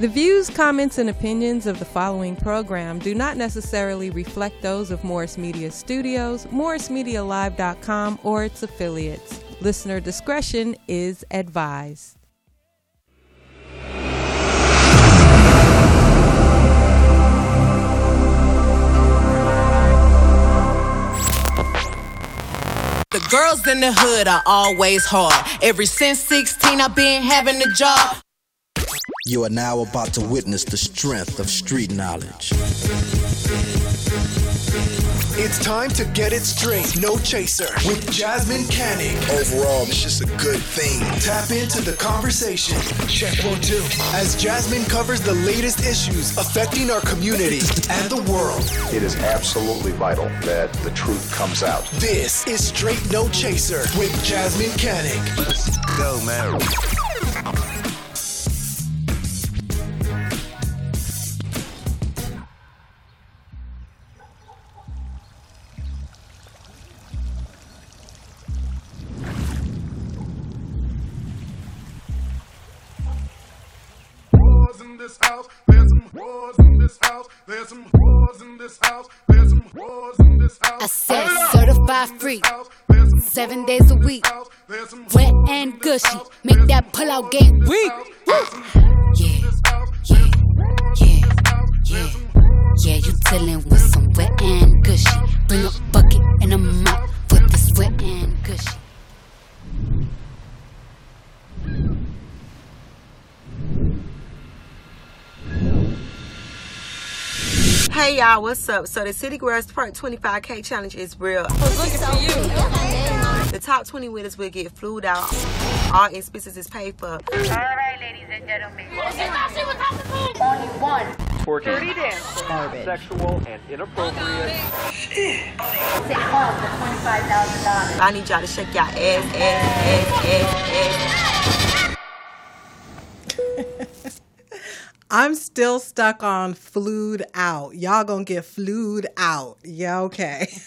[0.00, 5.04] The views, comments, and opinions of the following program do not necessarily reflect those of
[5.04, 9.44] Morris Media Studios, MorrisMediaLive.com, or its affiliates.
[9.60, 12.16] Listener discretion is advised.
[23.10, 25.46] The girls in the hood are always hard.
[25.60, 28.16] Ever since 16, I've been having a job.
[29.26, 32.52] You are now about to witness the strength of street knowledge.
[35.42, 36.98] It's time to get it straight.
[37.02, 39.16] No chaser with Jasmine Cannick.
[39.28, 41.00] Overall, it's just a good thing.
[41.20, 42.80] Tap into the conversation.
[43.08, 43.82] Check one, two.
[44.14, 47.60] As Jasmine covers the latest issues affecting our community
[47.90, 48.64] and the world.
[48.94, 51.86] It is absolutely vital that the truth comes out.
[52.00, 55.36] This is Straight No Chaser with Jasmine Cannick.
[55.36, 57.09] Let's go, man.
[83.50, 84.24] Seven days a week.
[85.12, 86.18] Wet and gushy.
[86.44, 87.92] Make that pull out game weak.
[88.28, 88.44] Yeah,
[89.16, 89.50] yeah,
[90.04, 91.20] yeah,
[91.84, 92.10] yeah.
[92.84, 95.10] Yeah, you dealing with some wet and gushy.
[95.48, 98.70] Bring a bucket and a mop for this wet and gushy.
[107.90, 108.86] Hey y'all, what's up?
[108.86, 111.42] So the City Girls Part 25K challenge is real.
[111.42, 113.09] The
[113.60, 115.28] top 20 winners will get flued out.
[115.92, 117.08] All expenses is paid for.
[117.08, 118.86] All right, ladies and gentlemen.
[120.40, 121.06] Only one.
[121.44, 121.64] Twerking.
[121.64, 122.42] Dirty dance.
[122.42, 122.84] Garbage.
[122.84, 124.56] Sexual and inappropriate.
[125.10, 127.98] Take home the twenty-five thousand dollars.
[128.00, 134.20] I need y'all to shake y'all ass, ass, ass, ass, ass.
[135.10, 137.74] I'm still stuck on flued out.
[137.74, 139.58] Y'all gonna get flued out.
[139.64, 140.46] Yeah, okay.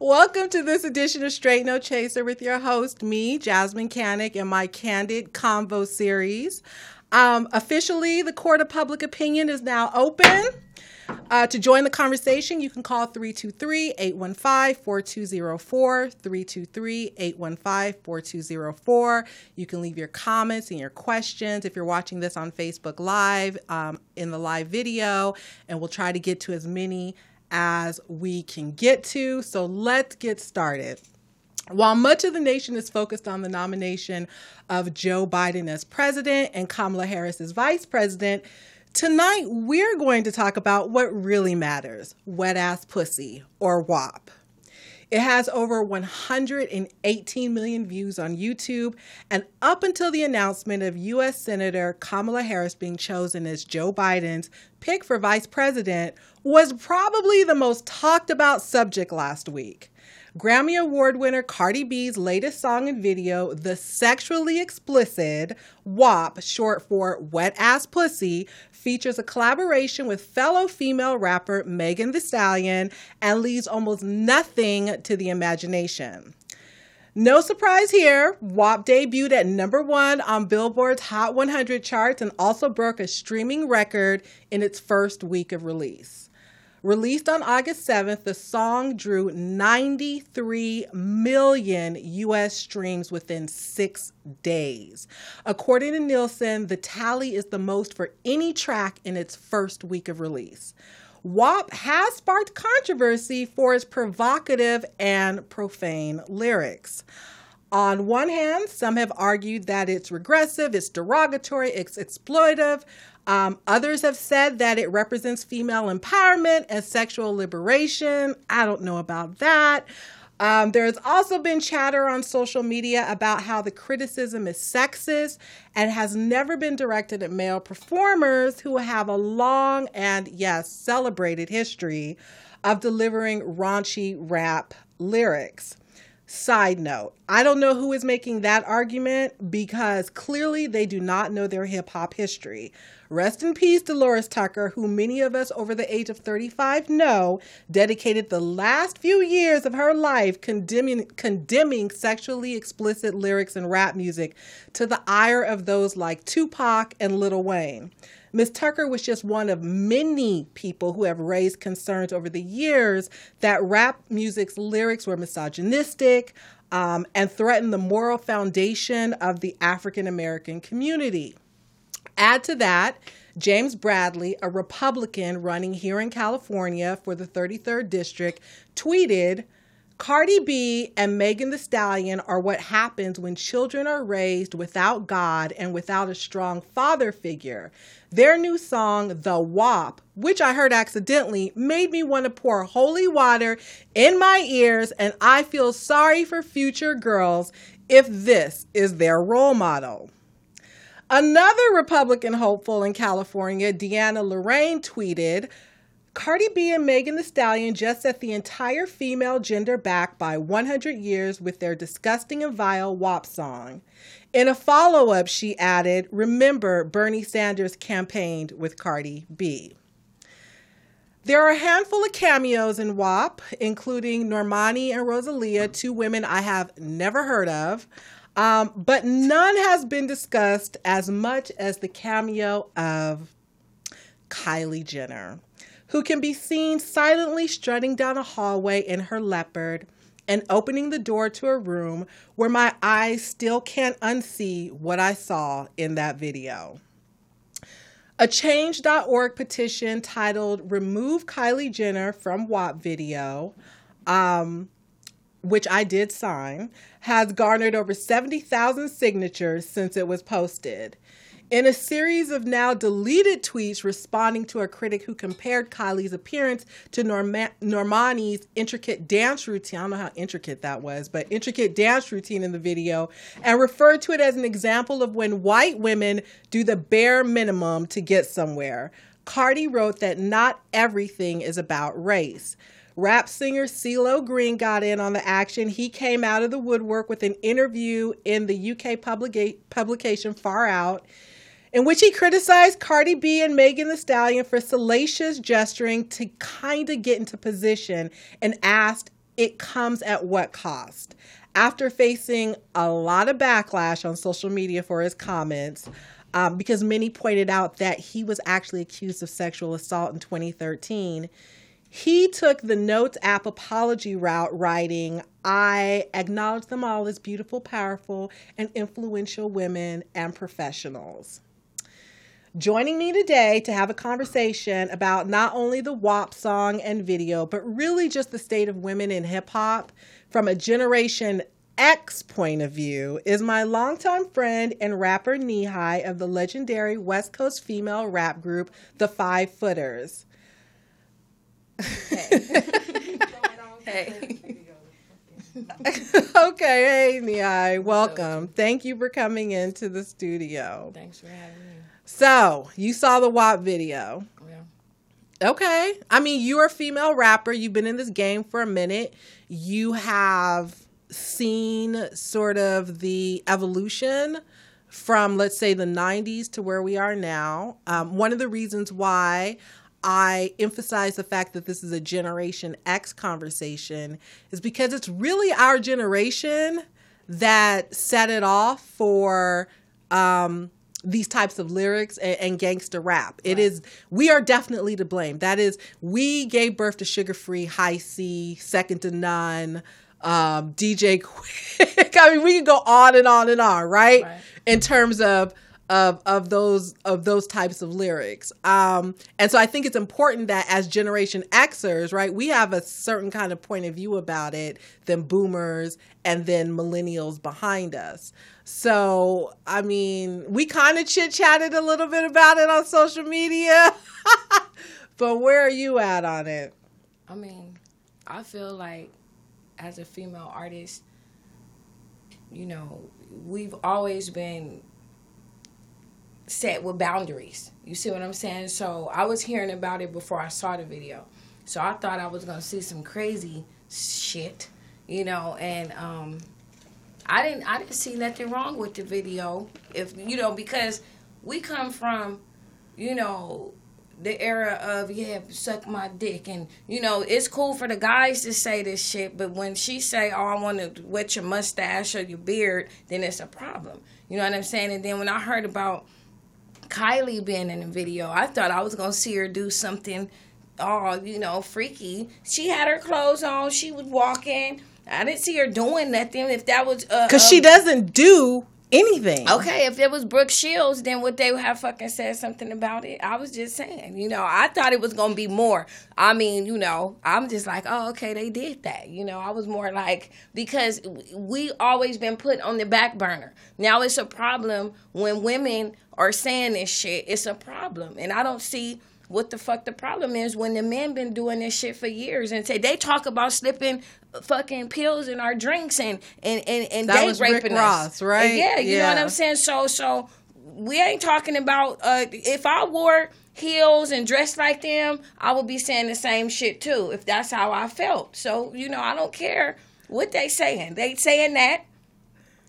[0.00, 4.48] Welcome to this edition of Straight No Chaser with your host, me, Jasmine Cannick, and
[4.48, 6.62] my Candid Convo series.
[7.10, 10.50] Um, officially, the Court of Public Opinion is now open.
[11.32, 16.10] Uh, to join the conversation, you can call 323 815 4204.
[16.10, 19.26] 323 815 4204.
[19.56, 23.58] You can leave your comments and your questions if you're watching this on Facebook Live
[23.68, 25.34] um, in the live video,
[25.68, 27.16] and we'll try to get to as many
[27.50, 29.42] as we can get to.
[29.42, 31.00] So let's get started.
[31.70, 34.26] While much of the nation is focused on the nomination
[34.70, 38.42] of Joe Biden as president and Kamala Harris as vice president,
[38.94, 44.30] tonight we're going to talk about what really matters wet ass pussy or WAP.
[45.10, 48.94] It has over 118 million views on YouTube,
[49.30, 51.40] and up until the announcement of U.S.
[51.40, 57.54] Senator Kamala Harris being chosen as Joe Biden's pick for vice president, was probably the
[57.54, 59.90] most talked about subject last week.
[60.38, 67.18] Grammy Award winner Cardi B's latest song and video, the sexually explicit WAP, short for
[67.18, 72.90] Wet Ass Pussy, features a collaboration with fellow female rapper Megan Thee Stallion
[73.20, 76.34] and leaves almost nothing to the imagination.
[77.14, 82.68] No surprise here, WAP debuted at number one on Billboard's Hot 100 charts and also
[82.68, 86.28] broke a streaming record in its first week of release.
[86.82, 95.08] Released on August 7th, the song drew 93 million US streams within six days.
[95.44, 100.08] According to Nielsen, the tally is the most for any track in its first week
[100.08, 100.72] of release.
[101.22, 107.04] WAP has sparked controversy for its provocative and profane lyrics.
[107.70, 112.82] On one hand, some have argued that it's regressive, it's derogatory, it's exploitive.
[113.26, 118.34] Um, others have said that it represents female empowerment and sexual liberation.
[118.48, 119.86] I don't know about that.
[120.40, 125.38] Um, there has also been chatter on social media about how the criticism is sexist
[125.74, 131.48] and has never been directed at male performers who have a long and, yes, celebrated
[131.48, 132.16] history
[132.62, 135.76] of delivering raunchy rap lyrics.
[136.30, 141.32] Side note, I don't know who is making that argument because clearly they do not
[141.32, 142.70] know their hip hop history.
[143.08, 147.40] Rest in peace, Delores Tucker, who many of us over the age of 35 know
[147.70, 153.96] dedicated the last few years of her life condemning, condemning sexually explicit lyrics and rap
[153.96, 154.36] music
[154.74, 157.90] to the ire of those like Tupac and Lil Wayne.
[158.32, 158.50] Ms.
[158.50, 163.08] Tucker was just one of many people who have raised concerns over the years
[163.40, 166.34] that rap music's lyrics were misogynistic
[166.70, 171.36] um, and threatened the moral foundation of the African American community.
[172.16, 172.98] Add to that,
[173.38, 178.40] James Bradley, a Republican running here in California for the 33rd District,
[178.74, 179.44] tweeted,
[179.98, 185.52] Cardi B and Megan Thee Stallion are what happens when children are raised without God
[185.58, 187.72] and without a strong father figure.
[188.10, 193.08] Their new song, The WAP, which I heard accidentally, made me want to pour holy
[193.08, 193.58] water
[193.96, 197.52] in my ears, and I feel sorry for future girls
[197.88, 200.10] if this is their role model.
[201.10, 205.48] Another Republican hopeful in California, DeAnna Lorraine, tweeted,
[206.18, 210.96] Cardi B and Megan Thee Stallion just set the entire female gender back by 100
[210.96, 213.82] years with their disgusting and vile WAP song.
[214.32, 219.76] In a follow up, she added, Remember, Bernie Sanders campaigned with Cardi B.
[221.22, 226.40] There are a handful of cameos in WAP, including Normani and Rosalia, two women I
[226.40, 227.86] have never heard of.
[228.34, 233.30] Um, but none has been discussed as much as the cameo of
[234.30, 235.38] Kylie Jenner,
[235.88, 239.86] who can be seen silently strutting down a hallway in her leopard
[240.26, 245.14] and opening the door to a room where my eyes still can't unsee what I
[245.14, 246.80] saw in that video.
[248.18, 253.54] A change.org petition titled Remove Kylie Jenner from WAP Video
[254.08, 254.70] um,
[255.42, 256.70] which I did sign,
[257.00, 260.96] has garnered over 70,000 signatures since it was posted.
[261.50, 266.66] In a series of now deleted tweets responding to a critic who compared Kylie's appearance
[266.90, 271.74] to Norma- Normani's intricate dance routine, I don't know how intricate that was, but intricate
[271.74, 273.08] dance routine in the video,
[273.42, 277.86] and referred to it as an example of when white women do the bare minimum
[277.86, 278.90] to get somewhere.
[279.24, 282.58] Cardi wrote that not everything is about race.
[282.94, 285.68] Rap singer CeeLo Green got in on the action.
[285.70, 290.66] He came out of the woodwork with an interview in the UK publica- publication Far
[290.66, 291.06] Out,
[291.72, 296.88] in which he criticized Cardi B and Megan Thee Stallion for salacious gesturing to kind
[296.90, 298.10] of get into position
[298.40, 301.14] and asked, It comes at what cost?
[301.54, 305.88] After facing a lot of backlash on social media for his comments,
[306.34, 311.28] um, because many pointed out that he was actually accused of sexual assault in 2013
[311.90, 318.30] he took the Notes app apology route, writing, I acknowledge them all as beautiful, powerful,
[318.58, 321.40] and influential women and professionals.
[322.58, 327.46] Joining me today to have a conversation about not only the WAP song and video,
[327.46, 329.92] but really just the state of women in hip hop
[330.28, 331.42] from a Generation
[331.76, 337.32] X point of view is my longtime friend and rapper Nehi of the legendary West
[337.32, 340.26] Coast female rap group, The Five Footers.
[341.80, 343.18] Hey.
[343.86, 344.28] hey.
[346.34, 348.48] okay, hey Nehi, welcome.
[348.48, 350.90] Thank you for coming into the studio.
[350.92, 351.77] Thanks for having me.
[352.10, 354.24] So, you saw the WAP video.
[354.48, 355.50] Yeah.
[355.50, 356.00] Okay.
[356.10, 357.52] I mean, you're a female rapper.
[357.52, 359.12] You've been in this game for a minute.
[359.48, 360.74] You have
[361.10, 364.38] seen sort of the evolution
[364.86, 367.76] from, let's say, the 90s to where we are now.
[367.86, 369.58] Um, one of the reasons why
[370.02, 374.18] I emphasize the fact that this is a Generation X conversation
[374.50, 376.84] is because it's really our generation
[377.28, 379.68] that set it off for
[380.10, 380.70] um,
[381.10, 383.40] these types of lyrics and, and gangster rap.
[383.44, 383.52] Right.
[383.52, 385.38] It is we are definitely to blame.
[385.38, 389.82] That is, we gave birth to Suga Free, Hi-C, Second II None,
[390.20, 392.16] um, DJ Quik.
[392.20, 394.22] I mean, we can go on and on and on, right?
[394.22, 394.40] right.
[394.66, 395.54] In terms of
[395.90, 398.52] of of those of those types of lyrics.
[398.64, 402.82] Um, and so I think it's important that as Generation Xers, right, we have a
[402.82, 408.32] certain kind of point of view about it than boomers and then millennials behind us.
[408.64, 413.24] So I mean, we kind of chit chatted a little bit about it on social
[413.24, 413.94] media,
[415.16, 416.74] but where are you at on it?
[417.28, 417.78] I mean,
[418.26, 419.10] I feel like
[419.78, 421.02] as a female artist,
[422.50, 423.00] you know,
[423.46, 424.82] we've always been
[426.48, 427.70] set with boundaries.
[427.84, 428.68] You see what I'm saying?
[428.68, 431.26] So I was hearing about it before I saw the video.
[431.64, 434.68] So I thought I was gonna see some crazy shit,
[435.06, 436.38] you know, and um
[437.26, 441.02] I didn't I didn't see nothing wrong with the video if you know, because
[441.42, 442.40] we come from
[442.96, 443.72] you know,
[444.20, 448.42] the era of yeah, suck my dick, and you know, it's cool for the guys
[448.42, 452.16] to say this shit, but when she say, "Oh, I want to wet your mustache
[452.16, 454.00] or your beard," then it's a problem.
[454.28, 454.92] You know what I'm saying?
[454.92, 456.06] And then when I heard about
[456.88, 460.30] Kylie being in the video, I thought I was gonna see her do something,
[460.78, 462.28] oh, you know, freaky.
[462.44, 463.70] She had her clothes on.
[463.70, 464.80] She was walking.
[465.10, 466.50] I didn't see her doing nothing.
[466.50, 469.48] If that was Because uh, she doesn't do anything.
[469.48, 473.20] Okay, if it was Brooke Shields, then would they have fucking said something about it?
[473.22, 475.86] I was just saying, you know, I thought it was gonna be more.
[476.16, 479.08] I mean, you know, I'm just like, oh, okay, they did that.
[479.08, 481.00] You know, I was more like because
[481.34, 483.54] we always been put on the back burner.
[483.76, 487.24] Now it's a problem when women are saying this shit.
[487.28, 490.82] It's a problem, and I don't see what the fuck the problem is when the
[490.82, 494.02] men been doing this shit for years and say they talk about slipping
[494.42, 497.78] fucking pills in our drinks and and and, and That was Rick raping us.
[497.78, 498.50] Ross, right?
[498.50, 499.56] And yeah, you know what I'm saying.
[499.56, 500.28] So so
[500.64, 505.66] we ain't talking about uh if I wore heels and dressed like them, I would
[505.66, 508.34] be saying the same shit too if that's how I felt.
[508.34, 509.76] So you know I don't care
[510.08, 510.94] what they saying.
[510.94, 511.84] They saying that.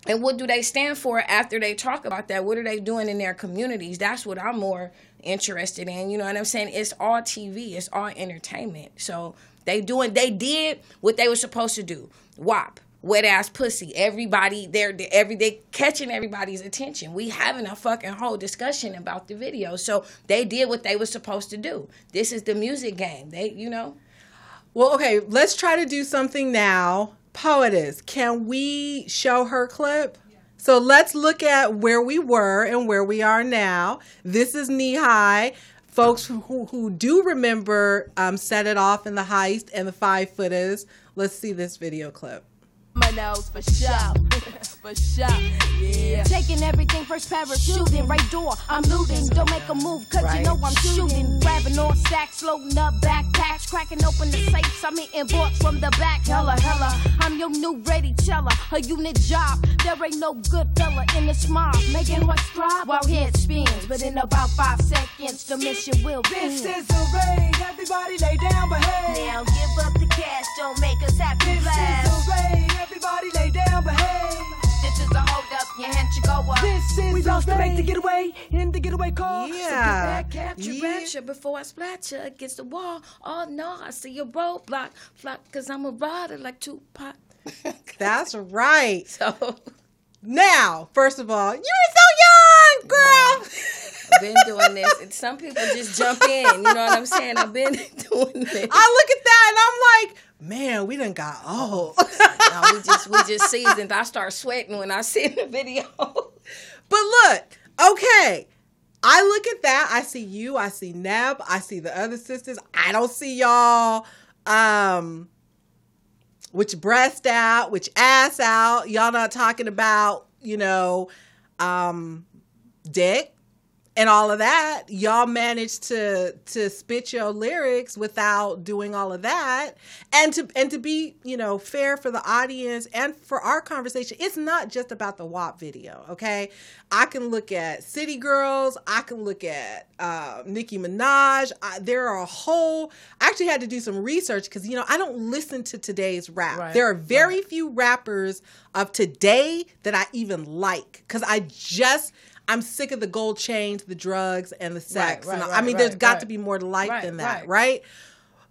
[0.06, 2.44] And what do they stand for after they talk about that?
[2.46, 3.98] What are they doing in their communities?
[3.98, 6.10] That's what I'm more interested in.
[6.10, 6.70] You know what I'm saying?
[6.72, 7.74] It's all TV.
[7.74, 8.92] It's all entertainment.
[8.96, 9.34] So
[9.64, 12.10] they doing they did what they were supposed to do.
[12.36, 12.80] WAP.
[13.02, 13.96] Wet ass pussy.
[13.96, 17.14] Everybody they're they're every they catching everybody's attention.
[17.14, 19.76] We having a fucking whole discussion about the video.
[19.76, 21.88] So they did what they were supposed to do.
[22.12, 23.30] This is the music game.
[23.30, 23.96] They you know.
[24.74, 27.14] Well, okay, let's try to do something now.
[27.32, 30.18] Poetess, can we show her clip?
[30.60, 34.00] So let's look at where we were and where we are now.
[34.24, 35.54] This is knee high.
[35.86, 40.28] Folks who, who, do remember um, Set It Off in the Heist and the Five
[40.28, 40.84] Footers,
[41.16, 42.44] let's see this video clip.
[42.94, 43.88] My nose for sure.
[44.82, 45.26] for sure.
[45.80, 46.24] Yeah.
[46.24, 48.54] Taking everything first parachuting, right door.
[48.68, 49.26] I'm looting.
[49.28, 51.40] Don't make a move, cause you know I'm shooting.
[51.40, 54.84] Grabbing all stacks, loading up backpacks, cracking open the safes.
[54.84, 56.26] I'm eating books from the back.
[56.26, 56.90] Hella, hella.
[57.20, 58.52] I'm your new ready teller.
[58.72, 59.64] A unit job.
[59.84, 61.76] There ain't no good fella in this mob.
[61.92, 63.86] Making what's thrive while head spins.
[63.86, 66.30] But in about five seconds, the mission will be.
[66.30, 67.54] This is the raid.
[67.68, 69.26] Everybody lay down, behave.
[69.26, 72.06] Now give up the cash, don't make us happy This blast.
[72.18, 72.70] is the raid.
[72.80, 74.46] Everybody lay down, behave.
[74.82, 76.60] This is a hold up, your hand should go up.
[76.60, 79.48] This is we lost to make the getaway in the getaway car.
[79.48, 79.54] Yeah.
[79.54, 79.74] So get
[80.12, 83.02] back, capture, rapture before I splat you against the wall.
[83.24, 84.90] Oh no, I see your roadblock.
[85.14, 87.16] Flock, cause I'm a rider like Tupac.
[87.98, 89.04] That's right.
[89.20, 89.56] So
[90.22, 91.62] now, first of all, you're
[91.98, 93.46] so young, girl.
[94.20, 95.00] I've been doing this.
[95.00, 96.56] And some people just jump in.
[96.56, 97.36] You know what I'm saying?
[97.36, 97.72] I've been
[98.10, 98.68] doing this.
[98.70, 101.96] I look at that and I'm like, man, we done got old.
[102.50, 103.92] no, we just we just seasoned.
[103.92, 105.84] I start sweating when I see the video.
[105.96, 106.32] But
[106.90, 107.58] look,
[107.92, 108.46] okay.
[109.02, 109.88] I look at that.
[109.92, 110.56] I see you.
[110.56, 111.40] I see Neb.
[111.48, 112.58] I see the other sisters.
[112.74, 114.04] I don't see y'all.
[114.44, 115.28] Um,
[116.52, 118.90] which breast out, which ass out.
[118.90, 121.08] Y'all not talking about, you know,
[121.58, 122.26] um,
[122.90, 123.34] dick
[123.96, 124.84] and all of that.
[124.88, 129.72] Y'all managed to to spit your lyrics without doing all of that.
[130.12, 134.16] And to and to be, you know, fair for the audience and for our conversation,
[134.20, 136.50] it's not just about the WAP video, okay?
[136.92, 141.52] I can look at City Girls, I can look at uh, Nicki Minaj.
[141.62, 142.92] I, there are a whole.
[143.20, 146.30] I actually had to do some research because you know I don't listen to today's
[146.30, 146.58] rap.
[146.58, 148.40] Right, there are very few rappers
[148.74, 152.12] of today that I even like because I just
[152.50, 155.26] I'm sick of the gold chains, the drugs, and the sex.
[155.26, 156.20] right, and I- I right, mean, there's right, got right.
[156.20, 157.48] to be more to life Right, than that, right.
[157.48, 157.82] right?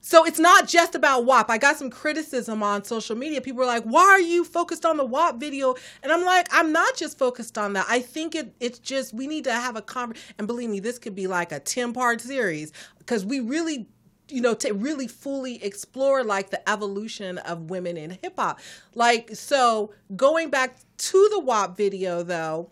[0.01, 1.49] So it's not just about WAP.
[1.49, 3.41] I got some criticism on social media.
[3.41, 6.71] People are like, "Why are you focused on the WAP video?" And I'm like, "I'm
[6.71, 7.85] not just focused on that.
[7.89, 10.99] I think it it's just we need to have a conver And believe me, this
[10.99, 13.87] could be like a 10 part series because we really
[14.29, 18.59] you know to really fully explore like the evolution of women in hip hop.
[18.95, 22.69] Like so going back to the WAP video though,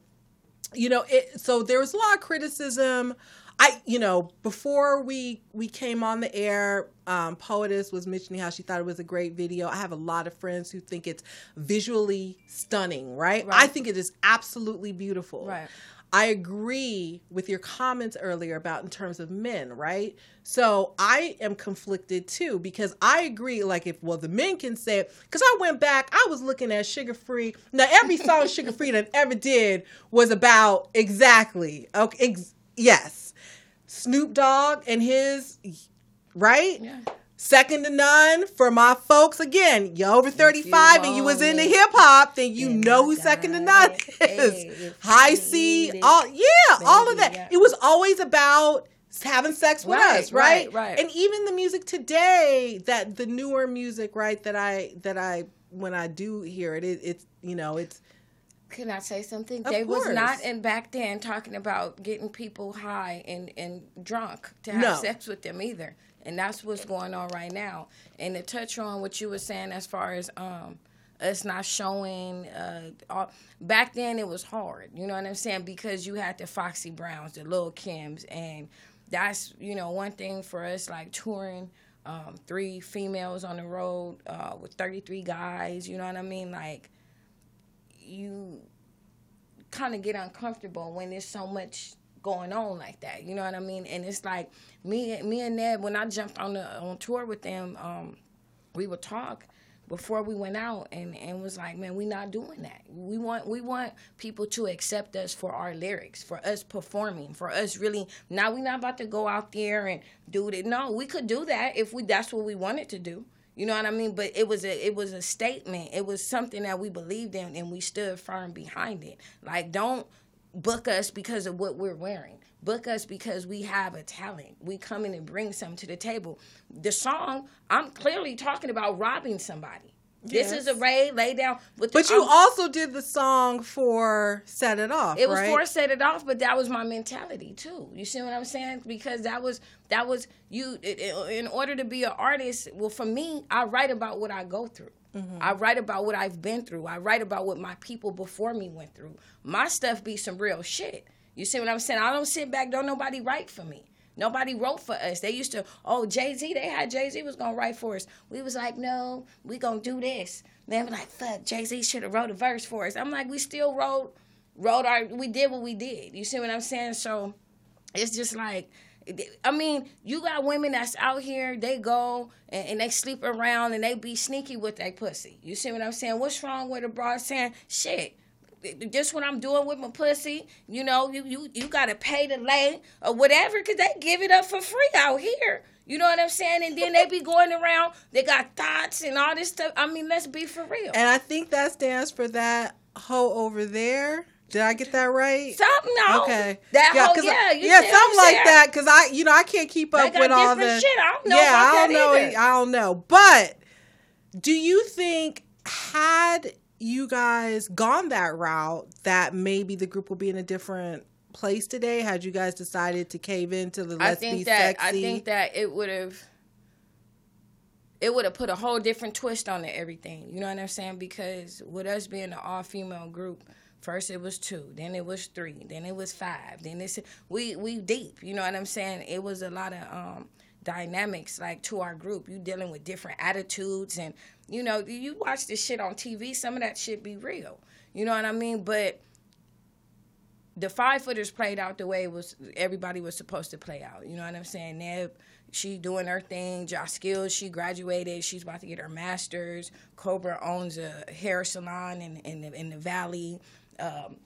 [0.74, 3.14] you know it so there was a lot of criticism
[3.60, 8.50] i you know before we we came on the air um poetess was mentioning how
[8.50, 11.08] she thought it was a great video i have a lot of friends who think
[11.08, 11.24] it's
[11.56, 13.64] visually stunning right, Right.
[13.64, 15.68] i think it is absolutely beautiful Right.
[16.14, 20.16] I agree with your comments earlier about in terms of men, right?
[20.44, 23.64] So I am conflicted too because I agree.
[23.64, 26.86] Like, if well, the men can say because I went back, I was looking at
[26.86, 27.56] Suga Free.
[27.74, 33.34] Now, every song Suga Free that ever did was about exactly okay, ex- yes,
[33.88, 35.60] Snoop Dogg and his
[36.34, 36.80] right.
[36.82, 37.00] Yeah.
[37.40, 39.40] Second II None for my folks.
[39.40, 43.54] Again, you're over 35 and you was into hip hop, then you know who Second
[43.54, 43.92] II None
[44.22, 44.94] is.
[45.02, 47.50] Hi-C, all yeah, all of that.
[47.52, 48.88] It was always about
[49.24, 50.66] having sex with Right, us, right?
[50.68, 51.00] right, right.
[51.00, 54.42] And even the music today, that the newer music, right?
[54.44, 58.02] That I that I when I do hear it, it it's you know it's
[58.70, 59.64] Can I say something?
[59.66, 64.52] Of they was not in back then talking about getting people high and, and drunk
[64.64, 64.96] to have No.
[65.02, 65.96] sex with them either.
[66.28, 67.88] And that's what's going on right now.
[68.20, 70.78] And to touch on what you were saying as far as um
[71.20, 73.32] us not showing uh all,
[73.62, 75.64] back then it was hard, you know what I'm saying?
[75.64, 78.68] Because you had the Foxy Browns, the Lil Kims and
[79.10, 81.72] that's, you know, one thing for us like touring
[82.06, 86.52] um, three females on the road uh, with 33 guys, you know what I mean?
[86.52, 86.90] Like,
[88.00, 88.62] you
[89.72, 91.94] kind of get uncomfortable when there's so much
[92.28, 93.24] going on like that.
[93.24, 93.86] You know what I mean?
[93.86, 94.52] And it's like
[94.84, 98.18] me, me and Ned when I jumped on the on tour with them, um,
[98.76, 99.46] we would talk
[99.88, 102.82] before we went out and, and was like, man, we're not doing that.
[102.90, 107.50] We want we want people to accept us for our lyrics, for us performing, for
[107.50, 108.06] us really.
[108.30, 110.66] Now we're not about to go out there and do it.
[110.66, 113.24] No, we could do that if we that's what we wanted to do.
[113.56, 114.14] You know what I mean?
[114.14, 115.92] But it was a it was a statement.
[115.94, 119.22] It was something that we believed in and we stood firm behind it.
[119.42, 120.06] Like don't
[120.58, 122.40] book us because of what we're wearing.
[122.64, 124.58] Book us because we have a talent.
[124.60, 126.40] We come in and bring something to the table.
[126.82, 129.94] The song, I'm clearly talking about robbing somebody.
[130.28, 131.60] This is a ray lay down.
[131.78, 135.50] But, But you also did the song for "Set It Off." it was right?
[135.50, 137.90] for set it off, but that was my mentality too.
[137.94, 138.84] You see what I'm saying?
[138.86, 140.78] Because that was that was you.
[140.82, 144.32] It, it- in order to be an artist, well, for me, I write about what
[144.32, 144.92] I go through.
[145.16, 145.38] Mm-hmm.
[145.42, 146.86] I write about what I've been through.
[146.86, 149.18] I write about what my people before me went through.
[149.44, 151.08] My stuff be some real shit.
[151.36, 152.00] You see what I'm saying?
[152.02, 152.72] I don't sit back.
[152.72, 153.84] Don't nobody write for me.
[154.18, 155.20] Nobody wrote for us.
[155.20, 158.08] They used to, oh, Jay Z, they had Jay Z was gonna write for us.
[158.30, 160.44] We was like, no, we gonna do this.
[160.68, 162.96] They were like, fuck, Jay Z should have wrote a verse for us.
[162.96, 164.14] I'm like, we still wrote,
[164.58, 166.14] wrote our, we did what we did.
[166.16, 166.96] You see what I'm saying?
[166.96, 167.36] So
[167.94, 168.70] it's just like,
[169.44, 173.74] I mean, you got women that's out here, they go and, and they sleep around
[173.74, 175.40] and they be sneaky with their pussy.
[175.42, 176.20] You see what I'm saying?
[176.20, 178.18] What's wrong with a broad saying, shit,
[178.92, 182.28] just what I'm doing with my pussy, you know, you you, you got to pay
[182.28, 185.64] to lay or whatever because they give it up for free out here.
[185.86, 186.64] You know what I'm saying?
[186.66, 189.72] And then they be going around, they got thoughts and all this stuff.
[189.78, 190.92] I mean, let's be for real.
[190.94, 194.26] And I think that stands for that hoe over there.
[194.50, 195.56] Did I get that right?
[195.56, 196.24] Something no.
[196.24, 196.60] Okay.
[196.72, 198.68] That whole 'cause yeah, you yeah, see something like that.
[198.68, 201.00] Because I, you know, I can't keep up with all the shit.
[201.00, 202.14] I don't know Yeah, I don't that know.
[202.14, 202.38] either.
[202.38, 202.96] I don't know.
[203.08, 203.58] But
[204.40, 210.30] do you think had you guys gone that route, that maybe the group will be
[210.30, 212.02] in a different place today?
[212.02, 214.88] Had you guys decided to cave into the let's think be that sexy?
[214.88, 216.22] I think that it would have
[218.00, 220.30] it would have put a whole different twist on everything.
[220.32, 220.98] You know what I'm saying?
[220.98, 223.44] Because with us being an all female group,
[223.82, 227.56] first it was two, then it was three, then it was five, then it's we
[227.56, 228.22] we deep.
[228.22, 229.06] You know what I'm saying?
[229.08, 230.30] It was a lot of um
[230.64, 232.28] dynamics like to our group.
[232.28, 234.14] You dealing with different attitudes and
[234.50, 237.60] you know, you watch this shit on TV, some of that shit be real.
[237.94, 238.64] You know what I mean?
[238.64, 239.02] But
[240.56, 244.08] the five footers played out the way it was everybody was supposed to play out.
[244.08, 244.80] You know what I'm saying?
[244.80, 245.12] Neb,
[245.52, 246.66] she doing her thing.
[246.68, 248.24] Josh Skills, she graduated.
[248.24, 249.72] She's about to get her master's.
[249.96, 253.40] Cobra owns a hair salon in in the, in the valley.
[253.80, 254.18] Um,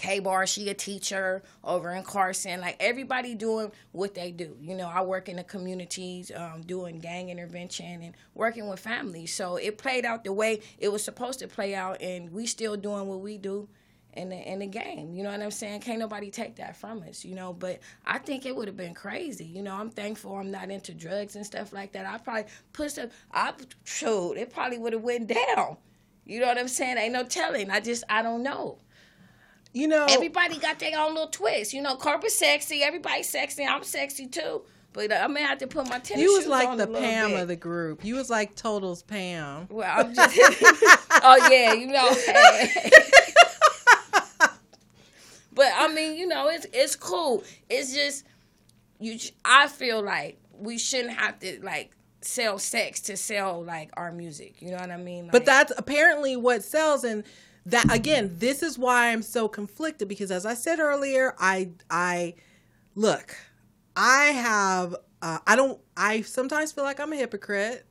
[0.00, 2.60] K Bar, she a teacher over in Carson.
[2.62, 4.56] Like everybody doing what they do.
[4.58, 9.34] You know, I work in the communities, um, doing gang intervention and working with families.
[9.34, 12.78] So it played out the way it was supposed to play out, and we still
[12.78, 13.68] doing what we do
[14.14, 15.12] in the in the game.
[15.12, 15.82] You know what I'm saying?
[15.82, 17.52] Can't nobody take that from us, you know.
[17.52, 19.44] But I think it would have been crazy.
[19.44, 22.06] You know, I'm thankful I'm not into drugs and stuff like that.
[22.06, 23.52] I probably put some I
[23.84, 25.76] shoot, it probably would have went down.
[26.24, 26.96] You know what I'm saying?
[26.96, 27.70] Ain't no telling.
[27.70, 28.78] I just I don't know.
[29.72, 31.72] You know, everybody got their own little twist.
[31.72, 33.64] You know, Corporate sexy, everybody's sexy.
[33.64, 34.62] I'm sexy too.
[34.92, 37.40] But uh, I may have to put my tennis You was like the Pam bit.
[37.40, 38.04] of the group.
[38.04, 39.68] You was like Total's Pam.
[39.70, 40.36] Well, I'm just.
[41.22, 42.08] oh yeah, you know.
[45.52, 47.44] but I mean, you know, it's it's cool.
[47.68, 48.24] It's just
[48.98, 49.18] you.
[49.44, 54.60] I feel like we shouldn't have to like sell sex to sell like our music.
[54.60, 55.24] You know what I mean?
[55.24, 57.22] Like, But that's apparently what sells and
[57.66, 62.34] that again, this is why I'm so conflicted because as I said earlier, I I
[62.94, 63.36] look,
[63.96, 67.86] I have uh, I don't I sometimes feel like I'm a hypocrite.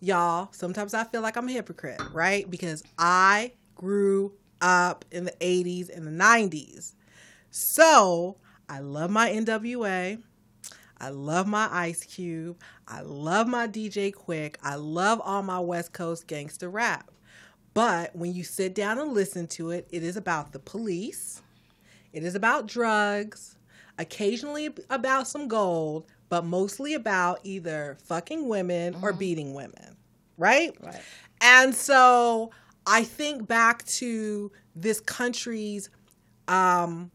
[0.00, 2.50] Y'all, sometimes I feel like I'm a hypocrite, right?
[2.50, 6.94] Because I grew up in the 80s and the 90s.
[7.50, 10.20] So, I love my NWA.
[10.98, 12.60] I love my Ice Cube.
[12.88, 14.56] I love my DJ Quik.
[14.62, 17.10] I love all my West Coast gangster rap.
[17.74, 21.42] But when you sit down and listen to it, it is about the police.
[22.12, 23.56] It is about drugs.
[23.98, 29.96] occasionally about some gold, but mostly about either fucking women or beating women,
[30.38, 30.74] right?
[30.80, 31.00] Right.
[31.40, 32.50] And so
[32.86, 35.90] I think back to this country's
[36.48, 37.10] um,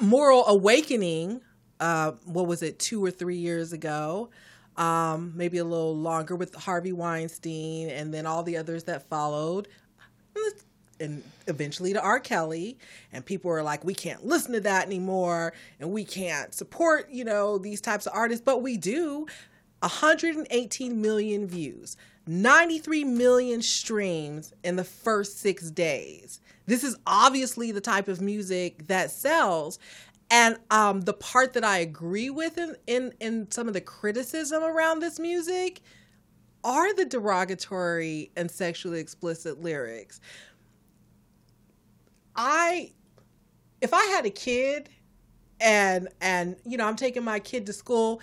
[0.00, 1.40] moral awakening.
[1.80, 4.30] Uh, what was it, two or three years ago?
[4.78, 9.68] Um, maybe a little longer with Harvey Weinstein and then all the others that followed.
[11.00, 12.20] And eventually to R.
[12.20, 12.78] Kelly.
[13.12, 15.52] And people were like, we can't listen to that anymore.
[15.80, 18.42] And we can't support, you know, these types of artists.
[18.44, 19.26] But we do.
[19.80, 26.40] 118 million views, 93 million streams in the first six days.
[26.66, 29.78] This is obviously the type of music that sells.
[30.30, 34.62] And um, the part that I agree with in, in, in some of the criticism
[34.62, 35.80] around this music
[36.64, 40.20] are the derogatory and sexually explicit lyrics.
[42.36, 42.92] I,
[43.80, 44.90] if I had a kid
[45.60, 48.20] and and you know I'm taking my kid to school,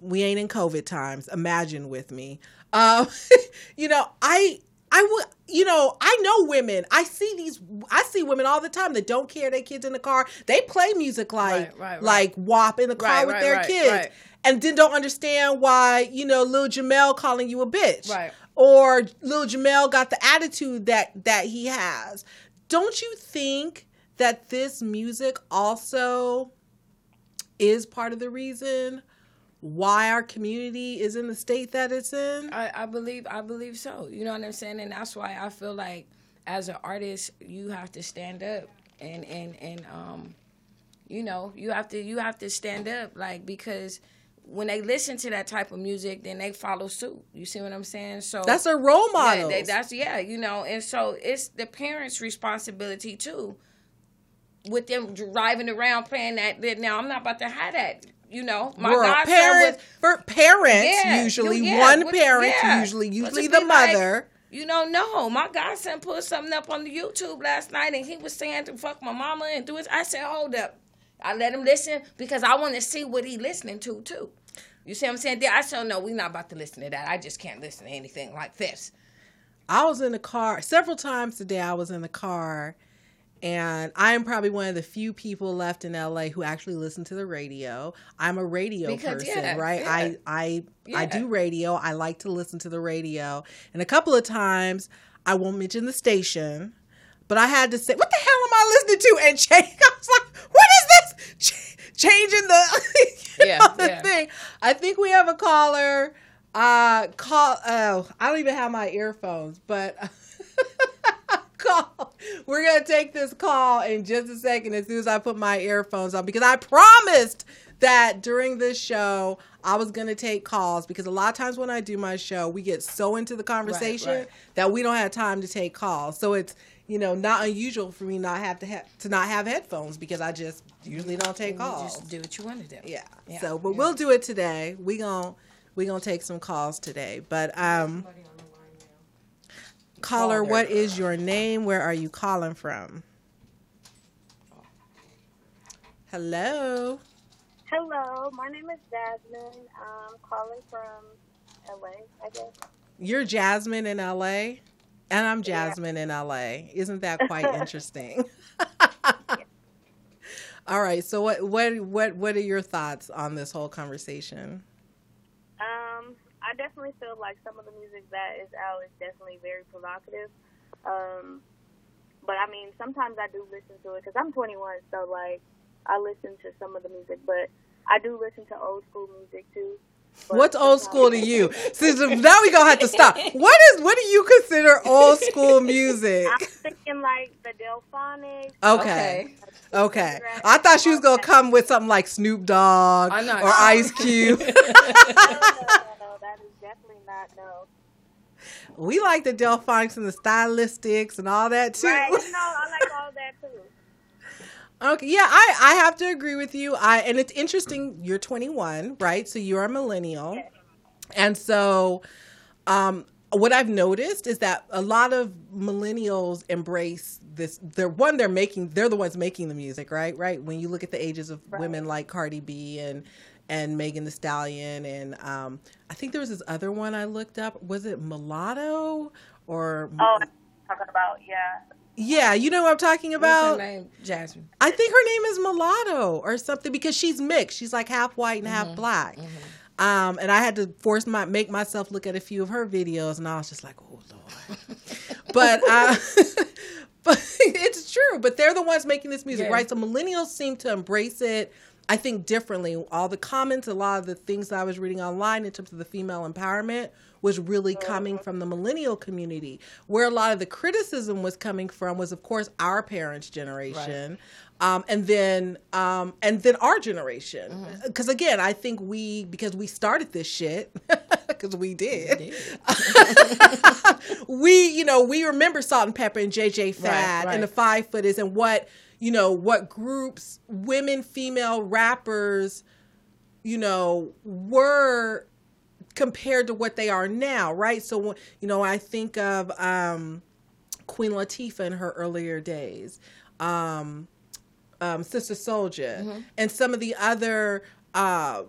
[0.00, 1.28] we ain't in COVID times.
[1.28, 2.40] Imagine with me.
[2.72, 3.08] Um,
[3.76, 4.60] you know, I
[4.92, 6.84] I would you know, I know women.
[6.90, 9.92] I see these I see women all the time that don't care their kids in
[9.92, 10.26] the car.
[10.46, 12.02] They play music like Right, right, right.
[12.02, 14.08] like WAP in the car with their kids.
[14.42, 18.08] And then don't understand why, you know, Lil Jamel calling you a bitch.
[18.08, 18.32] Right.
[18.54, 22.24] Or Lil Jamel got the attitude that that he has.
[22.68, 26.52] Don't you think that this music also
[27.58, 29.02] is part of the reason
[29.60, 32.52] why our community is in the state that it's in?
[32.52, 34.08] I, I believe I believe so.
[34.10, 34.80] You know what I'm saying?
[34.80, 36.06] And that's why I feel like
[36.46, 38.64] as an artist you have to stand up
[39.00, 40.34] and and and um
[41.08, 44.00] you know, you have to you have to stand up like because
[44.44, 47.22] when they listen to that type of music, then they follow suit.
[47.34, 48.22] You see what I'm saying?
[48.22, 52.20] So That's a role Yeah, they- that's yeah, you know, and so it's the parents'
[52.20, 53.56] responsibility too.
[54.68, 58.06] With them driving around playing that, that now I'm not about to have that.
[58.30, 62.80] You know, my godson parents, was for parents Yeah, usually yeah, one what- parent yeah.
[62.80, 64.28] usually usually the be like, mother.
[64.50, 68.16] you know, no, my godson put something up on the YouTube last night, and he
[68.16, 69.88] was saying to fuck my mama and do it.
[69.90, 70.76] I said, hold up,
[71.20, 74.30] I let him listen because I want to see what he listening to too.
[74.86, 75.42] You see what I'm saying?
[75.44, 77.08] I said, no, we're not about to listen to that.
[77.08, 78.92] I just can't listen to anything like this.
[79.68, 81.60] I was in the car several times today.
[81.60, 82.74] I was in the car,
[83.42, 87.04] and I am probably one of the few people left in LA who actually listen
[87.04, 87.94] to the radio.
[88.18, 89.80] I'm a radio Because, person, yeah, right?
[89.80, 89.90] yeah.
[89.90, 90.64] I I
[91.02, 91.74] I do radio.
[91.74, 94.88] I like to listen to the radio, and a couple of times
[95.26, 96.72] I won't mention the station,
[97.28, 99.78] but I had to say, "What the hell am I listening to?" And change.
[99.80, 100.86] I was like, "What is
[101.38, 102.82] this?" Ch- changing the,
[103.40, 104.02] you Yeah, know, the yeah.
[104.02, 104.28] thing.
[104.62, 106.14] I think we have a caller.
[106.54, 107.56] Uh, call.
[107.66, 109.96] Oh, I don't even have my earphones, but
[111.64, 112.14] call.
[112.46, 115.58] We're gonna take this call in just a second as soon as I put my
[115.60, 117.44] earphones on because I promised
[117.80, 121.70] that during this show I was gonna take calls because a lot of times when
[121.70, 124.28] I do my show we get so into the conversation right.
[124.54, 126.18] that we don't have time to take calls.
[126.18, 126.54] So it's
[126.86, 130.20] you know not unusual for me not have to have to not have headphones because
[130.20, 131.96] I just usually don't take You calls.
[131.98, 132.80] just do what you want to do.
[132.84, 133.04] Yeah.
[133.28, 133.76] Yeah, So, but yeah.
[133.76, 134.76] we'll do it today.
[134.82, 135.34] We gon'
[135.76, 137.22] we gonna take some calls today.
[137.28, 138.04] But um,
[140.00, 141.64] caller, what is your name?
[141.64, 143.02] Where are you calling from?
[146.10, 146.98] Hello.
[147.70, 149.66] Hello, my name is Jasmine.
[149.76, 151.04] I'm calling from
[151.68, 151.88] LA,
[152.24, 152.50] I guess.
[152.98, 154.56] You're Jasmine in LA,
[155.10, 156.62] and I'm Jasmine in LA.
[156.74, 158.24] Isn't that quite interesting?
[160.66, 161.04] All right.
[161.04, 164.62] So, what what what what are your thoughts on this whole conversation?
[166.42, 170.30] I definitely feel like some of the music that is out is definitely very provocative.
[170.84, 171.42] Um,
[172.26, 174.56] but I mean, sometimes I do listen to it because I'm 21,
[174.90, 175.40] so like
[175.86, 177.48] I listen to some of the music, but
[177.88, 179.78] I do listen to old school music too.
[180.28, 181.50] But What's old school to you?
[181.72, 183.16] See, so now we gonna have to stop.
[183.32, 186.28] What is what do you consider old school music?
[186.30, 188.52] I'm thinking like the Delfonics.
[188.62, 189.34] Okay.
[189.72, 190.20] Okay.
[190.44, 193.52] I thought she was gonna come with something like Snoop Dogg or sure.
[193.54, 194.40] Ice Cube.
[194.40, 197.66] no, no, no, that is definitely not no.
[198.76, 201.86] we like the Delfonics and the stylistics and all that too.
[201.88, 202.10] Right?
[202.10, 203.60] No, I like all that too.
[204.82, 206.74] Okay, yeah, I, I have to agree with you.
[206.74, 207.98] I and it's interesting.
[208.02, 209.28] You're 21, right?
[209.28, 210.42] So you're a millennial,
[211.14, 212.00] and so
[212.66, 217.60] um, what I've noticed is that a lot of millennials embrace this.
[217.62, 218.16] They're one.
[218.16, 218.70] They're making.
[218.70, 220.16] They're the ones making the music, right?
[220.16, 220.42] Right.
[220.42, 223.04] When you look at the ages of women like Cardi B and
[223.50, 227.38] and Megan Thee Stallion, and um, I think there was this other one I looked
[227.38, 227.62] up.
[227.62, 229.12] Was it Mulatto
[229.46, 229.90] or?
[230.00, 230.18] Oh,
[230.66, 231.60] talking about yeah.
[232.02, 233.58] Yeah, you know what I'm talking about.
[233.58, 233.90] What's her name?
[234.02, 234.48] Jasmine.
[234.60, 237.58] I think her name is Mulatto or something because she's mixed.
[237.58, 238.68] She's like half white and Mm-hmm.
[238.68, 239.18] half black.
[239.78, 242.66] Um, and I had to force my make myself look at a few of her
[242.66, 244.58] videos, and I was just like, oh lord.
[245.34, 245.94] but uh,
[247.04, 248.18] but it's true.
[248.18, 249.52] But they're the ones making this music, Yeah.
[249.52, 249.68] right?
[249.68, 251.52] So millennials seem to embrace it.
[251.90, 252.76] I think differently.
[252.92, 255.72] All the comments, a lot of the things that I was reading online in terms
[255.72, 259.58] of the female empowerment was really coming from the millennial community.
[259.88, 264.18] Where a lot of the criticism was coming from was, of course, our parents' generation,
[264.60, 267.66] um, and then um, and then our generation.
[267.84, 270.72] Because again, I think we because we started this shit
[271.26, 272.32] because we did.
[274.28, 277.34] we you know we remember Salt-N-Pepa and JJ Fad right.
[277.34, 278.68] and the Five Footers and what
[279.00, 282.62] you know what groups women female rappers
[283.42, 285.26] you know were
[285.96, 287.82] compared to what they are now right?
[287.82, 290.22] So you know I think of um
[290.86, 293.00] Queen Latifah in her earlier days
[293.40, 294.06] um
[294.82, 298.44] um, Sister Souljah, and some of the other uh,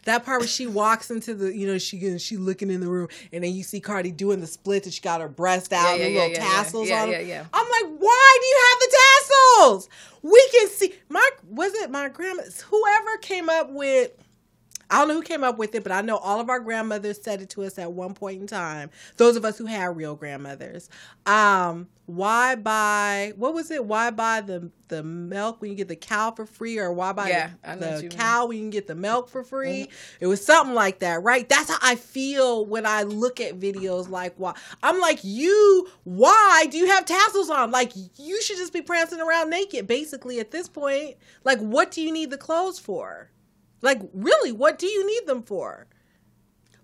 [0.05, 3.09] that part where she walks into the, you know, she she looking in the room,
[3.33, 6.05] and then you see Cardi doing the splits, and she got her breast out, Yeah,
[6.05, 7.09] and yeah, the little yeah, tassels on.
[7.09, 7.27] yeah, them.
[7.27, 7.45] yeah.
[7.53, 9.89] I'm like, why do you have the tassels?
[10.23, 10.93] We can see.
[11.09, 12.43] My was it my grandma?
[12.69, 14.11] Whoever came up with.
[14.89, 17.21] I don't know who came up with it, but I know all of our grandmothers
[17.21, 18.89] said it to us at one point in time.
[19.17, 20.89] Those of us who had real grandmothers.
[21.25, 23.83] Um, why buy what was it?
[23.83, 27.29] Why buy the the milk when you get the cow for free, or why buy
[27.29, 28.17] Yeah, the, I know what the you mean.
[28.19, 29.89] cow when you can get the milk for free?
[30.19, 31.49] It was something like that, right?
[31.49, 36.67] That's how I feel when I look at videos like why I'm like, you why
[36.69, 37.71] do you have tassels on?
[37.71, 41.15] Like you should just be prancing around naked, basically, at this point.
[41.43, 43.31] Like, what do you need the clothes for?
[43.81, 45.88] Like, really, what do you need them for?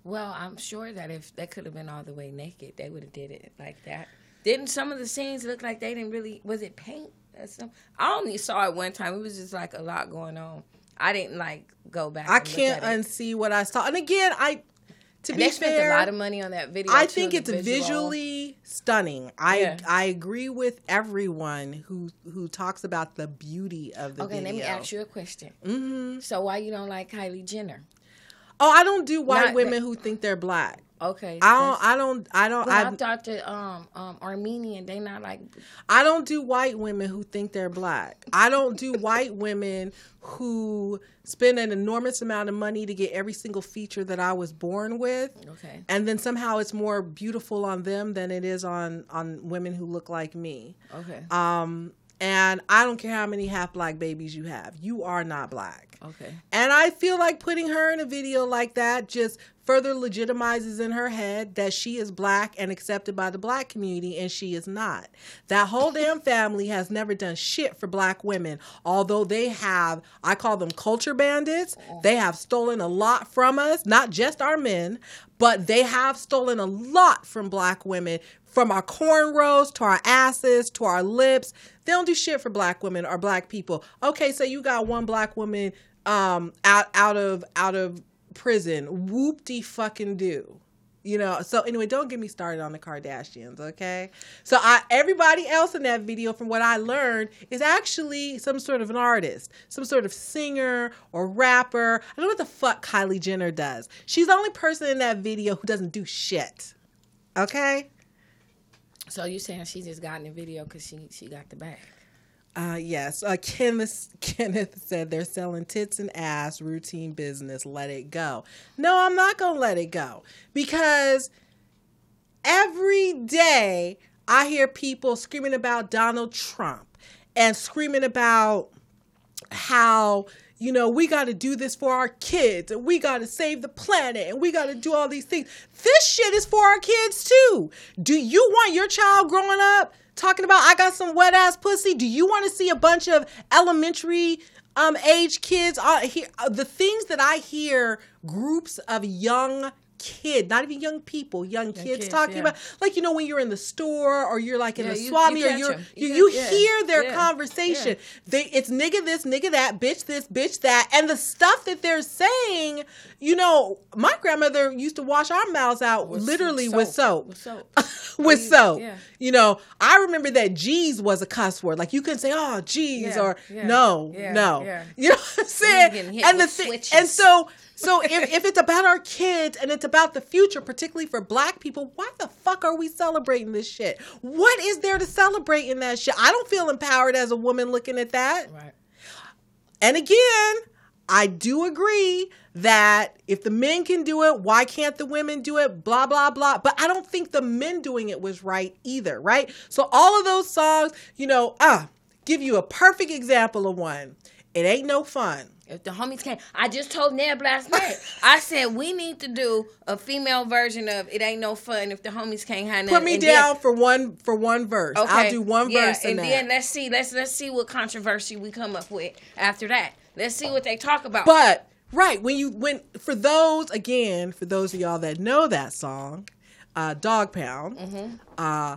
[0.04, 3.04] well, I'm sure that if they could have been all the way naked, they would
[3.04, 4.08] have did it like that.
[4.44, 6.42] Didn't some of the scenes look like they didn't really?
[6.44, 7.12] Was it paint?
[7.98, 9.14] I only saw it one time.
[9.14, 10.64] It was just like a lot going on.
[10.98, 12.30] I didn't like go back.
[12.30, 13.88] I can't unsee what I saw.
[13.88, 14.64] And again, I
[15.24, 16.92] to And be they spent fair, a lot of money on that video.
[16.94, 18.10] I think it's visual.
[18.10, 19.32] visually stunning.
[19.38, 19.78] I Yeah.
[19.88, 24.26] I agree with everyone who who talks about the beauty of the video.
[24.26, 24.54] Okay, video.
[24.54, 25.52] let me ask you a question.
[25.64, 27.84] hmm So why you don't like Kylie Jenner?
[28.60, 30.84] Oh, I don't do white Not women that- who think they're black.
[31.02, 31.84] Okay, I don't.
[31.84, 32.28] I don't.
[32.32, 32.70] I don't.
[32.70, 35.40] I, I, thought that um um Armenian they not like
[35.90, 38.26] I don't do white women who think they're black.
[38.32, 43.34] I don't do white women who spend an enormous amount of money to get every
[43.34, 45.32] single feature that I was born with.
[45.50, 49.74] okay And then somehow it's more beautiful on them than it is on on women
[49.74, 50.76] who look like me.
[50.94, 54.76] okay Um and I don't care how many half black babies you have.
[54.80, 55.98] You are not black.
[56.06, 60.80] okay And I feel like putting her in a video like that just further legitimizes
[60.80, 64.56] in her head that she is black and accepted by the black community, and she
[64.56, 65.10] is not.
[65.48, 70.36] That whole damn family has never done shit for black women, although they have, I
[70.36, 71.76] call them culture bandits.
[72.04, 75.00] They have stolen a lot from us, not just our men,
[75.38, 78.20] but they have stolen a lot from black women.
[78.46, 81.54] From our cornrows to our asses to our lips,
[81.86, 83.84] they don't do shit for black women or black people.
[84.04, 85.72] Okay, so you got one black woman
[86.06, 88.02] um out out of out of
[88.34, 89.08] prison.
[89.08, 90.60] Whoop de fucking do.
[91.04, 94.12] You know so anyway don't get me started on the kardashians okay?
[94.44, 98.82] So i everybody else in that video from what i learned is actually some sort
[98.82, 102.04] of an artist some sort of singer or rapper.
[102.04, 103.90] I don't know what the fuck kylie jenner does.
[104.06, 106.76] She's the only person in that video who doesn't do shit
[107.36, 107.90] okay?
[109.10, 111.80] So you saying she just got in the video because she she got the bag
[112.56, 113.24] Uh, yes.
[113.24, 117.66] Uh, Kenneth Kenneth said they're selling tits and ass, routine business.
[117.66, 118.44] Let it go.
[118.78, 120.24] No, I'm not gonna let it go
[120.54, 121.30] because
[122.44, 123.98] every day
[124.28, 126.98] I hear people screaming about Donald Trump
[127.36, 128.70] and screaming about
[129.52, 130.26] how
[130.58, 133.62] you know we got to do this for our kids and we got to save
[133.62, 135.50] the planet and we got to do all these things
[135.84, 137.70] this shit is for our kids too
[138.02, 141.94] do you want your child growing up talking about i got some wet ass pussy.
[141.94, 144.40] Do you want to see a bunch of elementary
[144.76, 145.78] um age kids?
[145.78, 149.72] Are here the things that I hear groups of young
[150.02, 152.42] kid, not even young people, young kids, kids, talking yeah.
[152.42, 154.96] about like you know when you're in the store or you're like in Yeah, a
[154.98, 157.98] you- swami you or you're you, You you, yeah, hear their conversation.
[158.28, 162.02] They it's nigga this, nigga that, bitch this, bitch that, and the stuff that they're
[162.02, 162.84] saying.
[163.24, 167.28] You know, my grandmother used to wash our mouths out literally with soap.
[167.28, 167.72] With soap.
[168.20, 168.82] Oh, with you- soap.
[169.20, 171.78] You know, I remember that G's was a cuss word.
[171.80, 176.22] Like you couldn't say, "Oh, G's," or "No, no." You know what I'm saying?
[176.24, 177.48] And the with thing, and so,
[177.82, 181.60] so if, if it's about our kids and it's about the future, particularly for Black
[181.60, 184.00] people, why the fuck are we celebrating this shit?
[184.22, 186.14] What is there to celebrate in that shit?
[186.18, 188.52] I don't feel empowered as a woman looking at that.
[188.52, 188.74] Right.
[189.82, 190.56] And again,
[191.10, 195.58] I do agree that if the men can do it, why can't the women do
[195.58, 195.84] it?
[195.84, 196.60] Blah, blah, blah.
[196.60, 199.52] But I don't think the men doing it was right either, right?
[199.70, 201.90] So all of those songs, you know, ah,
[202.26, 204.16] give you a perfect example of one.
[204.54, 205.48] It ain't no fun.
[205.68, 207.96] If the homies can't, I just told Neb last night.
[208.24, 212.04] I said we need to do a female version of "It Ain't No Fun" if
[212.04, 212.98] the homies can't have nothing.
[212.98, 214.98] Put me And then- down for one for one verse.
[214.98, 216.24] Okay, I'll do one yeah, verse and that.
[216.24, 219.94] then let's see, let's let's see what controversy we come up with after that.
[220.18, 221.26] Let's see what they talk about.
[221.26, 225.72] But right when you when for those again for those of y'all that know that
[225.72, 226.28] song,
[226.76, 228.16] uh, Dogg Pound, Mm-hmm.
[228.38, 228.76] uh,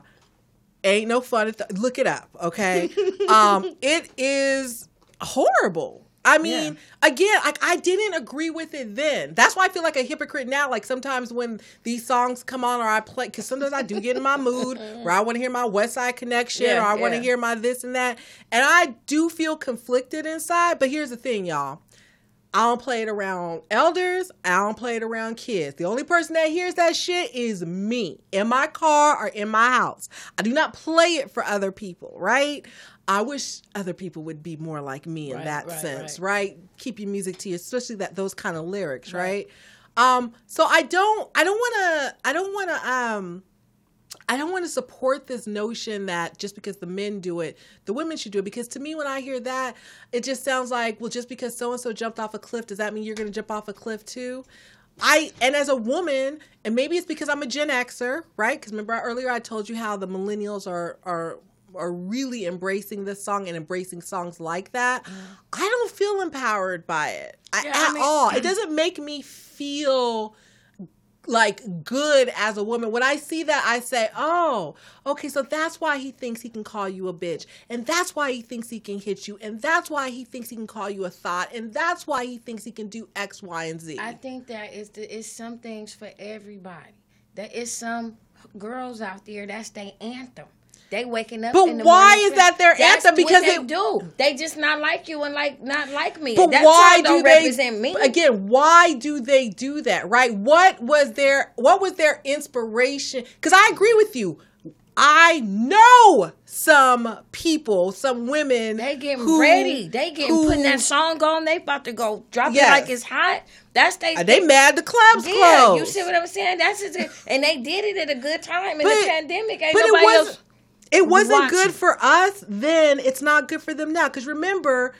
[0.84, 1.48] ain't no fun.
[1.48, 2.88] At the, look it up, okay?
[3.28, 4.88] um, it is
[5.20, 6.06] horrible.
[6.26, 9.34] I mean, again, like I didn't agree with it then.
[9.34, 10.70] That's why I feel like a hypocrite now.
[10.70, 14.16] Like sometimes when these songs come on or I play, because sometimes I do get
[14.16, 16.94] in my mood where I want to hear my West Side Connection Yeah, or I
[16.94, 17.22] want to yeah.
[17.24, 18.18] hear my this and that,
[18.50, 20.78] and I do feel conflicted inside.
[20.78, 21.80] But here's the thing, y'all.
[22.54, 24.30] I don't play it around elders.
[24.44, 25.74] I don't play it around kids.
[25.74, 29.66] The only person that hears that shit is me in my car or in my
[29.70, 30.08] house.
[30.38, 32.64] I do not play it for other people, right?
[33.08, 36.54] I wish other people would be more like me in Right, that right, sense, right.
[36.54, 36.58] right.
[36.78, 39.48] Keep your music to you, especially that those kind of lyrics, right?
[39.96, 43.42] Um, so I don't, I don't want to, I don't want to, um,
[44.28, 47.92] I don't want to support this notion that just because the men do it, the
[47.92, 48.44] women should do it.
[48.44, 49.76] Because to me, when I hear that,
[50.12, 52.78] it just sounds like, well, just because so and so jumped off a cliff, does
[52.78, 54.44] that mean you're going to jump off a cliff too?
[55.00, 58.58] I and as a woman, and maybe it's because I'm a Gen Xer, right?
[58.60, 61.38] Because remember earlier I told you how the millennials are are
[61.74, 65.04] are really embracing this song and embracing songs like that.
[65.52, 67.64] I don't feel empowered by it I- Mm.
[67.64, 68.30] Yeah, I at mean- all.
[68.30, 70.36] It doesn't make me feel
[71.26, 72.90] like good as a woman.
[72.90, 74.74] When I see that, I say, oh,
[75.06, 77.46] okay, so that's why he thinks he can call you a bitch.
[77.68, 79.38] And that's why he thinks he can hit you.
[79.40, 81.54] And that's why he thinks he can call you a thought.
[81.54, 83.98] And that's why he thinks he can do X, Y, and Z.
[84.00, 86.92] I think that is the, it's some things for everybody.
[87.34, 88.16] There is some
[88.58, 90.46] girls out there that's their anthem.
[90.94, 91.54] They waking up.
[91.54, 93.16] But in the why is that their anthem?
[93.16, 94.12] Because they it- do.
[94.16, 96.36] They just not like you and like not like me.
[96.36, 97.96] But that why do they represent me?
[98.00, 98.46] again?
[98.46, 100.08] Why do they do that?
[100.08, 100.32] Right?
[100.32, 103.24] What was their what was their inspiration?
[103.34, 104.38] Because I agree with you.
[104.96, 108.76] I know some people, some women.
[108.76, 109.88] They getting who- ready.
[109.88, 111.44] They getting who- putting that song on.
[111.44, 112.68] They about to go drop Yes.
[112.68, 113.42] it like it's hot.
[113.72, 114.14] That's they.
[114.14, 115.80] Are they mad the club's yeah, closed?
[115.80, 116.58] you see what I'm saying?
[116.58, 117.10] That's just it.
[117.26, 119.60] And they did it at a good time in But- the pandemic.
[119.60, 120.38] Ain't but it nobody else.
[120.92, 124.94] It wasn't good for us then it's not good for them now because remember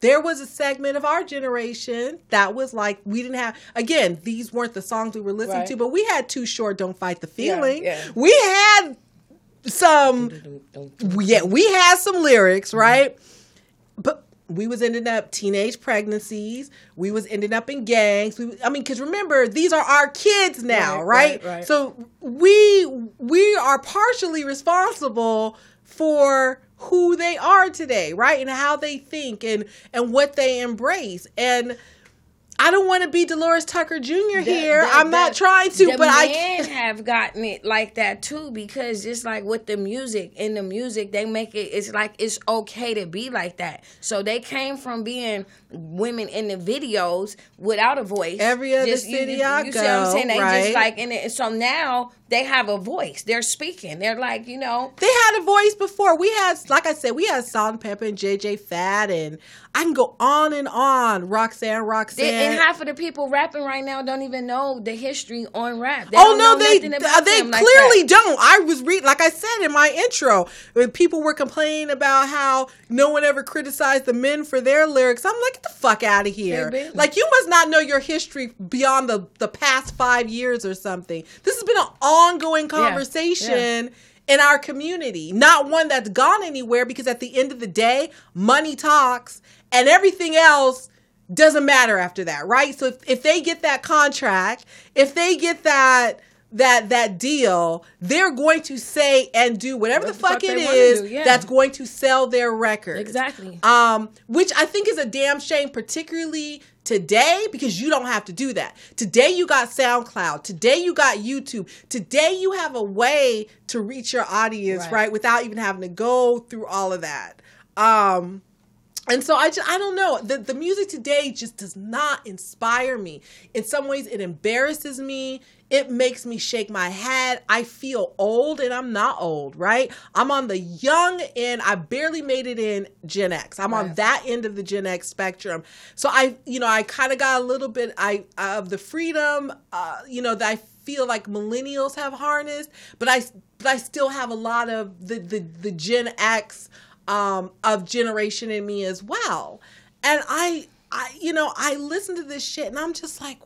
[0.00, 4.52] there was a segment of our generation that was like we didn't have again these
[4.52, 5.68] weren't the songs we were listening Right.
[5.68, 8.08] to but we had too short don't fight the Yeah, feeling yeah.
[8.14, 8.96] we had
[9.66, 10.30] some
[11.20, 13.18] yeah we had some lyrics right
[13.98, 16.70] but we was ending up teenage pregnancies.
[16.96, 18.38] We was ending up in gangs.
[18.38, 21.64] We, i mean because remember these are our kids now Right, right, right, right.
[21.66, 22.86] so we
[23.18, 28.40] we are partially responsible for who they are today right?
[28.40, 31.26] And how they think and and what they embrace.
[31.36, 31.76] And
[32.60, 34.82] i don't want to be Delores Tucker jr here.
[34.82, 38.22] The- i'm the- not trying to the but i men have gotten it like that
[38.22, 42.14] too because it's like with the music in the music they make it it's like
[42.18, 43.84] it's okay to be like that.
[44.00, 48.38] So they came from being women in the videos without a voice.
[48.40, 50.28] Every other you- city you, I you see what i'm go, saying?
[50.28, 50.62] They right.
[50.64, 54.58] just like in it so now they have a voice they're speaking they're like you
[54.58, 56.16] know They had a voice before.
[56.16, 59.38] We had, like I said, we had Salt-N-Pepa and JJ Fad, and
[59.74, 61.28] I can go on and on.
[61.28, 62.24] Roxanne, Roxanne.
[62.24, 65.78] they, and half of the people rapping right now don't even know the history on
[65.78, 66.10] rap.
[66.10, 68.38] They oh don't no, know they they them like clearly don't.
[68.40, 72.68] I was reading, like I said, in my intro, when people were complaining about how
[72.88, 76.26] no one ever criticized the men for their lyrics, I'm like, get the fuck out
[76.26, 76.90] of here.
[76.94, 81.24] Like, you must not know your history beyond the, the past five years or something.
[81.42, 81.86] This has been an
[82.28, 83.90] ongoing conversation
[84.28, 88.10] in our community, not one that's gone anywhere because at the end of the day,
[88.32, 89.42] money talks
[89.72, 90.88] and everything else
[91.32, 92.76] doesn't matter after that, right?
[92.78, 94.64] So if, if they get that contract,
[94.94, 96.20] if they get that
[96.52, 101.02] that that deal, they're going to say and do whatever the fuck, fuck it is
[101.02, 101.24] do, yeah.
[101.24, 102.98] that's going to sell their record.
[102.98, 103.60] Exactly.
[103.62, 108.32] Um, which I think is a damn shame, particularly today, because you don't have to
[108.32, 108.76] do that.
[108.96, 110.42] Today you got SoundCloud.
[110.42, 111.68] Today you got YouTube.
[111.88, 114.92] Today you have a way to reach your audience, Right.
[114.92, 117.40] right, without even having to go through all of that.
[117.76, 118.42] Um,
[119.08, 120.18] and so I just I don't know.
[120.20, 123.22] The the music today just does not inspire me.
[123.54, 125.40] In some ways it embarrasses me.
[125.70, 127.42] It makes me shake my head.
[127.48, 129.90] I feel old and I'm not old, right?
[130.14, 131.62] I'm on the young end.
[131.62, 133.58] I barely made it in Gen X.
[133.58, 135.62] I'm on that end of the Gen X spectrum.
[135.94, 139.52] So I you know, I kind of got a little bit I of the freedom
[139.72, 143.22] uh you know that I feel like millennials have harnessed, but I
[143.58, 146.68] but I still have a lot of the the the Gen X
[147.10, 149.60] um, of generation in me as well.
[150.02, 153.38] And I, I, you know, I listen to this shit and I'm just like,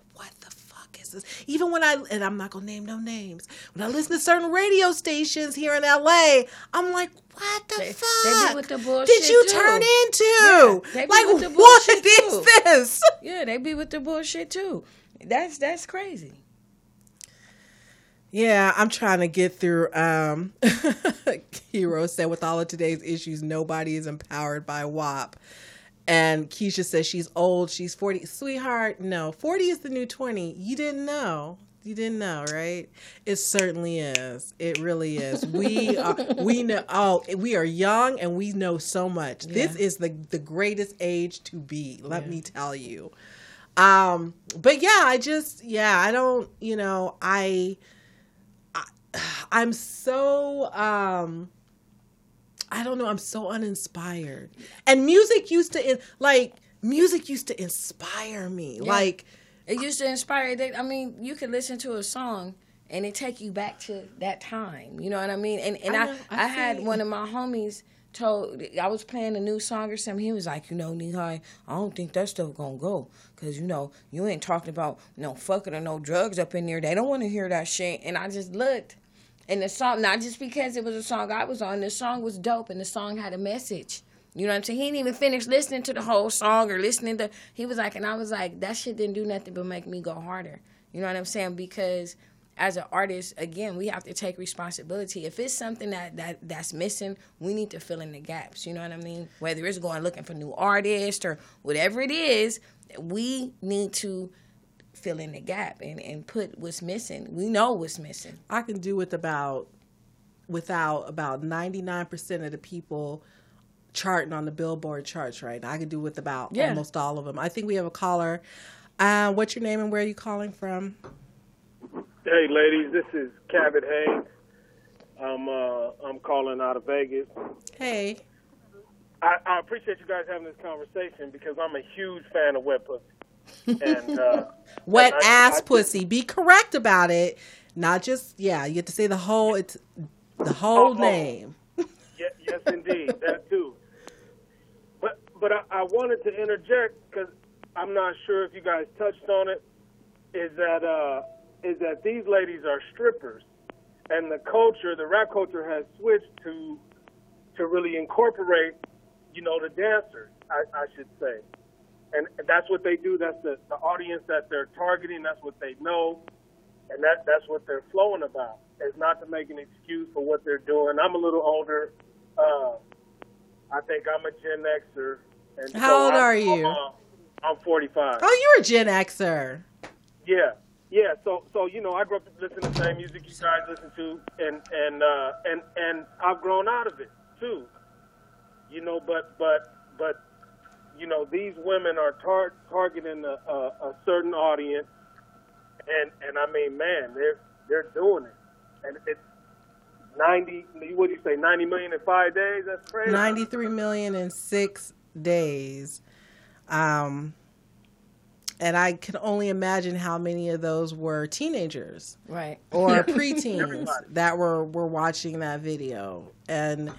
[1.14, 1.44] what the fuck is this?
[1.46, 4.50] Even when I, and I'm not gonna name no names, when I listen to certain
[4.50, 6.42] radio stations here in LA,
[6.72, 9.52] I'm like, what the They- they fuck be with the bullshit did you too.
[9.52, 10.82] turn into?
[10.94, 12.44] Yeah, like, what bullshit too.
[12.64, 13.02] this?
[13.22, 14.84] Yeah, they be with the bullshit too.
[15.24, 16.32] That's that's crazy.
[18.30, 19.92] Yeah, I'm trying to get through.
[19.94, 20.52] Um,
[21.72, 25.36] Hero said, with all of today's issues, nobody is empowered by WAP.
[26.06, 27.70] And Keisha says she's old.
[27.70, 28.26] She's 40.
[28.26, 29.32] Sweetheart, no.
[29.32, 30.52] 40 is the new 20.
[30.52, 31.58] You didn't know.
[31.82, 32.88] You didn't know, right?
[33.26, 34.54] It certainly is.
[34.58, 35.44] It really is.
[35.46, 39.44] We are, we know, oh, we are young and we know so much.
[39.44, 43.10] This is the, the greatest age to be, let me tell you.
[43.76, 47.76] Um, but yeah, I just, yeah, I don't, you know, I,
[48.74, 48.84] I,
[49.52, 51.50] I'm so um
[52.70, 54.50] I don't know, I'm so uninspired.
[54.86, 58.80] And music used to in, like music used to inspire me.
[58.82, 58.90] Yeah.
[58.90, 59.24] Like
[59.66, 60.56] It used to inspire.
[60.56, 62.54] They, I mean, you could listen to a song
[62.90, 65.00] and it take you back to that time.
[65.00, 65.58] You know what I mean?
[65.60, 69.02] And and I I know, I, I had one of my homies told I was
[69.04, 70.24] playing a new song or something.
[70.24, 73.66] He was like, you know, Nihai, I don't think that stuff gonna go because you
[73.66, 76.80] know you ain't talking about no fucking or no drugs up in there.
[76.80, 78.00] They don't want to hear that shit.
[78.04, 78.96] And I just looked.
[79.48, 82.22] And the song, not just because it was a song I was on, the song
[82.22, 84.02] was dope and the song had a message.
[84.34, 84.78] You know what I'm saying?
[84.78, 87.30] He didn't even finish listening to the whole song or listening to.
[87.52, 90.00] He was like, and I was like, that shit didn't do nothing but make me
[90.00, 90.60] go harder.
[90.92, 91.54] You know what I'm saying?
[91.54, 92.16] Because
[92.56, 95.24] as an artist, again, we have to take responsibility.
[95.24, 98.66] If it's something that, that that's missing, we need to fill in the gaps.
[98.66, 99.28] You know what I mean?
[99.38, 102.60] Whether it's going looking for new artists or whatever it is,
[102.98, 104.30] we need to
[105.04, 107.28] fill in the gap and, and put what's missing.
[107.30, 108.38] We know what's missing.
[108.48, 109.68] I can do with about
[110.48, 113.22] without about 99% of the people
[113.92, 115.70] charting on the Billboard charts right now.
[115.70, 116.70] I can do with about Yeah.
[116.70, 117.38] almost all of them.
[117.38, 118.40] I think we have a caller.
[118.98, 120.96] Uh, what's your name and where are you calling from?
[122.24, 124.24] Hey, ladies, this is Cabot Haynes.
[125.20, 127.26] I'm uh, I'm calling out of Vegas.
[127.78, 128.18] Hey.
[129.22, 132.86] I, I appreciate you guys having this conversation because I'm a huge fan of wet
[132.86, 133.02] pussy.
[133.66, 134.46] And uh,
[134.86, 136.04] Wet and I- ass I- pussy.
[136.04, 137.38] Be correct about it.
[137.76, 139.76] Not just yeah, you have to say the whole it's
[140.38, 141.00] the whole Oh, oh.
[141.00, 141.54] name.
[141.76, 141.84] Ye-
[142.46, 143.74] yes, indeed, that too.
[145.00, 147.28] But but I, I wanted to interject because
[147.76, 149.62] I'm not sure if you guys touched on it.
[150.34, 151.22] Is that uh,
[151.62, 153.42] is that these ladies are strippers,
[154.10, 156.78] and the culture, the rap culture, has switched to
[157.56, 158.74] to really incorporate,
[159.32, 160.30] you know, the dancers.
[160.50, 161.38] I, I should say,
[162.14, 163.18] and that's what they do.
[163.18, 165.22] That's the, the audience that they're targeting.
[165.22, 166.20] That's what they know,
[166.90, 168.58] and that that's what they're flowing about.
[168.80, 170.96] It's not to make an excuse for what they're doing.
[171.02, 171.92] I'm a little older.
[172.36, 172.72] Uh,
[173.72, 174.64] I think I'm a Gen
[174.96, 175.18] Xer.
[175.56, 176.66] And How so old I'm- are you?
[176.66, 176.90] I'm, uh,
[177.50, 178.18] I'm 45.
[178.22, 179.62] Oh, you're a Gen Xer.
[180.26, 180.52] Yeah,
[180.90, 181.14] yeah.
[181.24, 183.90] So, so you know, I grew up listening to the same music you guys listen
[183.96, 187.64] to, and and uh, and and I've grown out of it too.
[188.70, 190.23] You know, but but but
[190.98, 193.56] you know, these women are tar- targeting a, a,
[193.88, 194.86] a certain audience,
[195.88, 198.34] and and I mean, man, they're they're doing it,
[198.86, 199.20] and it's
[200.16, 200.64] ninety.
[200.94, 201.36] What do you say?
[201.36, 202.64] Ninety million in five days?
[202.66, 203.12] That's crazy.
[203.12, 206.02] 93 million in six days.
[206.68, 207.34] Um,
[208.60, 214.38] and I can only imagine how many of those were teenagers, right, or preteens that
[214.38, 216.92] were were watching that video, and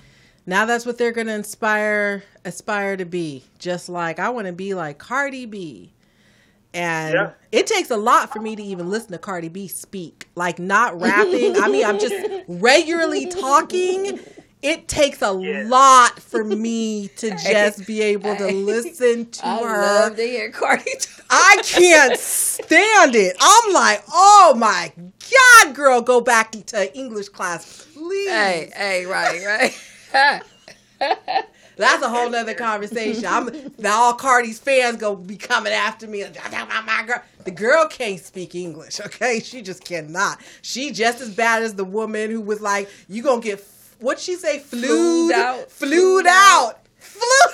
[0.45, 3.43] now that's what they're going to inspire aspire to be.
[3.59, 5.91] Just like I want to be like Cardi B.
[6.73, 7.31] And Yeah.
[7.51, 10.27] it takes a lot for me to even listen to Cardi B speak.
[10.35, 11.55] Like not rapping.
[11.55, 12.15] I mean, I'm just
[12.47, 14.19] regularly talking.
[14.61, 19.81] It takes a lot for me to just be able to listen to I her.
[19.81, 20.83] love to hear Cardi.
[21.29, 23.35] I can't stand it.
[23.39, 28.29] I'm like, oh my God, girl, go back to English class, please.
[28.29, 29.81] Hey, hey, right, right.
[31.77, 33.25] That's a whole nother conversation.
[33.25, 36.23] I'm now all Cardi's fans gonna be coming after me.
[36.51, 38.99] My girl, the girl can't speak English.
[39.01, 40.39] Okay, she just cannot.
[40.61, 43.61] She just as bad as the woman who was like, "You gonna get
[43.99, 45.69] what she say, flued, Flued out.
[45.69, 47.53] flued out, flued."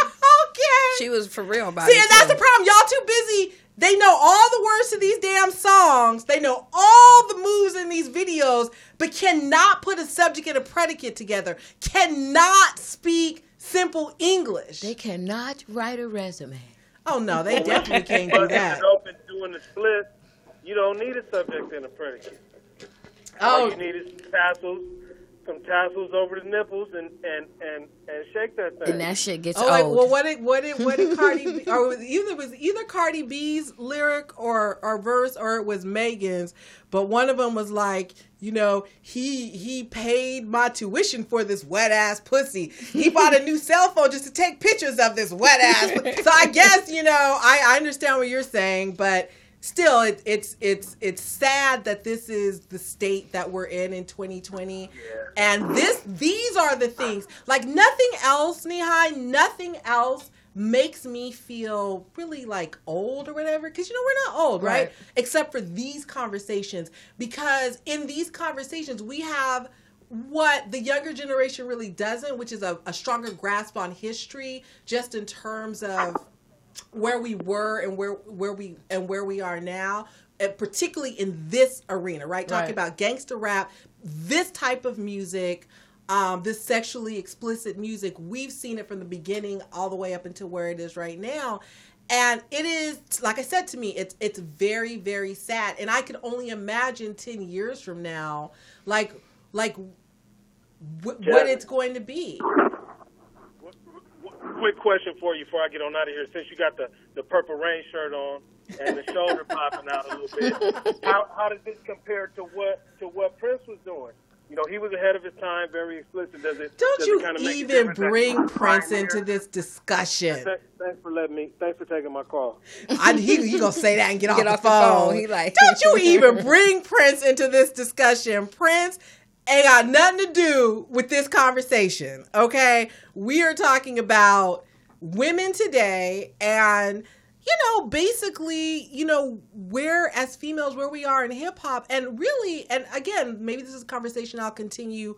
[0.00, 2.02] okay, She was for real about See, it.
[2.02, 2.66] and that's the problem.
[2.66, 3.54] Y'all too busy.
[3.78, 6.24] They know all the words to these damn songs.
[6.24, 10.60] They know all the moves in these videos, but cannot put a subject and a
[10.60, 11.56] predicate together.
[11.80, 14.80] Cannot speak simple English.
[14.80, 16.58] They cannot write a resume.
[17.06, 18.78] Oh no, they definitely can't do if that.
[18.78, 20.10] it's open doing the split,
[20.64, 22.40] you don't need a subject and a predicate.
[23.40, 23.62] Oh.
[23.62, 24.80] All you need is some tassels,
[25.48, 28.92] some tassels over the nipples, and and and and shake that thing.
[28.92, 29.96] And that shit gets Oh, wait, old.
[29.96, 33.22] well, what did what did what did Cardi B, or was either was either Cardi
[33.22, 36.52] B's lyric or or verse or it was Megan's,
[36.90, 41.64] but one of them was like, you know, he he paid my tuition for this
[41.64, 42.68] wet ass pussy.
[42.92, 45.90] He bought a new cell phone just to take pictures of this wet ass.
[46.22, 49.30] so I guess you know I, I understand what you're saying, but
[49.60, 54.04] still it, it's it's it's sad that this is the state that we're in in
[54.04, 54.90] 2020
[55.36, 57.26] and this these are the things.
[57.46, 63.68] Like nothing else Nihai nothing else makes me feel really like old or whatever.
[63.68, 64.86] Because you know we're not old right?
[64.86, 64.92] Right.
[65.16, 66.90] except for these conversations.
[67.18, 69.68] Because in these conversations we have
[70.08, 75.14] what the younger generation really doesn't which is a, a stronger grasp on history just
[75.14, 76.16] in terms of
[76.92, 80.06] where we were and where where we and where we are now
[80.40, 82.46] and particularly in this arena right?
[82.48, 82.70] Talking Right.
[82.72, 83.70] about gangster rap
[84.04, 85.66] this type of music
[86.08, 90.24] um, this sexually explicit music we've seen it from the beginning all the way up
[90.26, 91.60] until where it is right now.
[92.10, 95.76] And it is like i said to me it's it's very very sad.
[95.78, 98.52] And i can only imagine 10 years from now
[98.86, 99.12] like
[99.52, 102.40] like wh- what it's going to be
[104.58, 106.26] Quick question for you before I get on out of here.
[106.32, 108.40] Since you got the the purple rain shirt on
[108.80, 112.82] and the shoulder popping out a little bit, how how does this compare to what
[113.00, 114.12] to what Prince was doing?
[114.50, 116.42] You know, he was ahead of his time, very explicit.
[116.42, 116.76] Does it?
[116.78, 119.24] don't does you it kind of make even difference bring prince into here?
[119.24, 121.50] this discussion Th- Thanks for letting me.
[121.60, 122.58] Thanks for taking my call.
[122.88, 125.08] I, he, he gonna say that and get, Get off, off the the phone.
[125.10, 125.16] phone.
[125.16, 128.46] He like- don't you even bring Prince into this discussion.
[128.46, 128.98] Prince
[129.50, 132.24] ain't got nothing to do with this conversation.
[132.34, 134.64] Okay, we are talking about
[135.00, 137.04] women today and
[137.46, 142.18] you know basically you know where as females where we are in hip hop and
[142.18, 145.16] really and again maybe this is a conversation I'll continue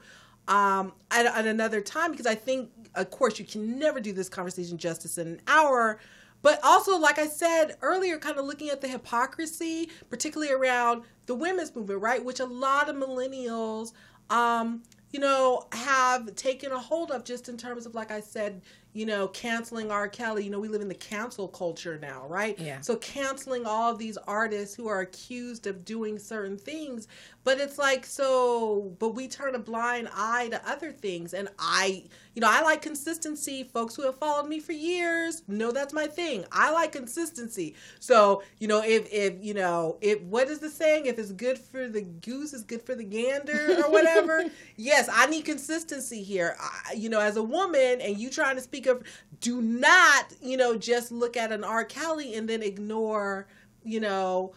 [0.48, 4.28] um at, at another time because I think of course you can never do this
[4.28, 5.98] conversation justice in an hour
[6.42, 11.34] but also like I said earlier kind of looking at the hypocrisy particularly around the
[11.34, 13.92] women's movement right which a lot of millennials
[14.30, 18.62] um you know have taken a hold of just in terms of like I said
[18.92, 20.08] you know canceling R.
[20.08, 20.44] Kelly.
[20.44, 22.58] You know we live in the cancel culture now right?
[22.58, 22.80] Yeah.
[22.80, 27.08] so canceling all of these artists who are accused of doing certain things.
[27.42, 31.34] But it's like so but we turn a blind eye to other things.
[31.34, 33.64] And i you know i like consistency.
[33.64, 36.44] Folks who have followed me for years know that's my thing.
[36.52, 37.74] I like consistency.
[38.00, 41.06] So you know if if you know if what is the saying?
[41.06, 44.44] If it's good for the goose it's good for the gander or whatever.
[44.76, 46.56] Yes i need consistency here.
[46.58, 49.02] I, you know as a woman and you trying to speak of
[49.40, 53.46] do not you know just look at an r kelly and then ignore
[53.84, 54.52] you know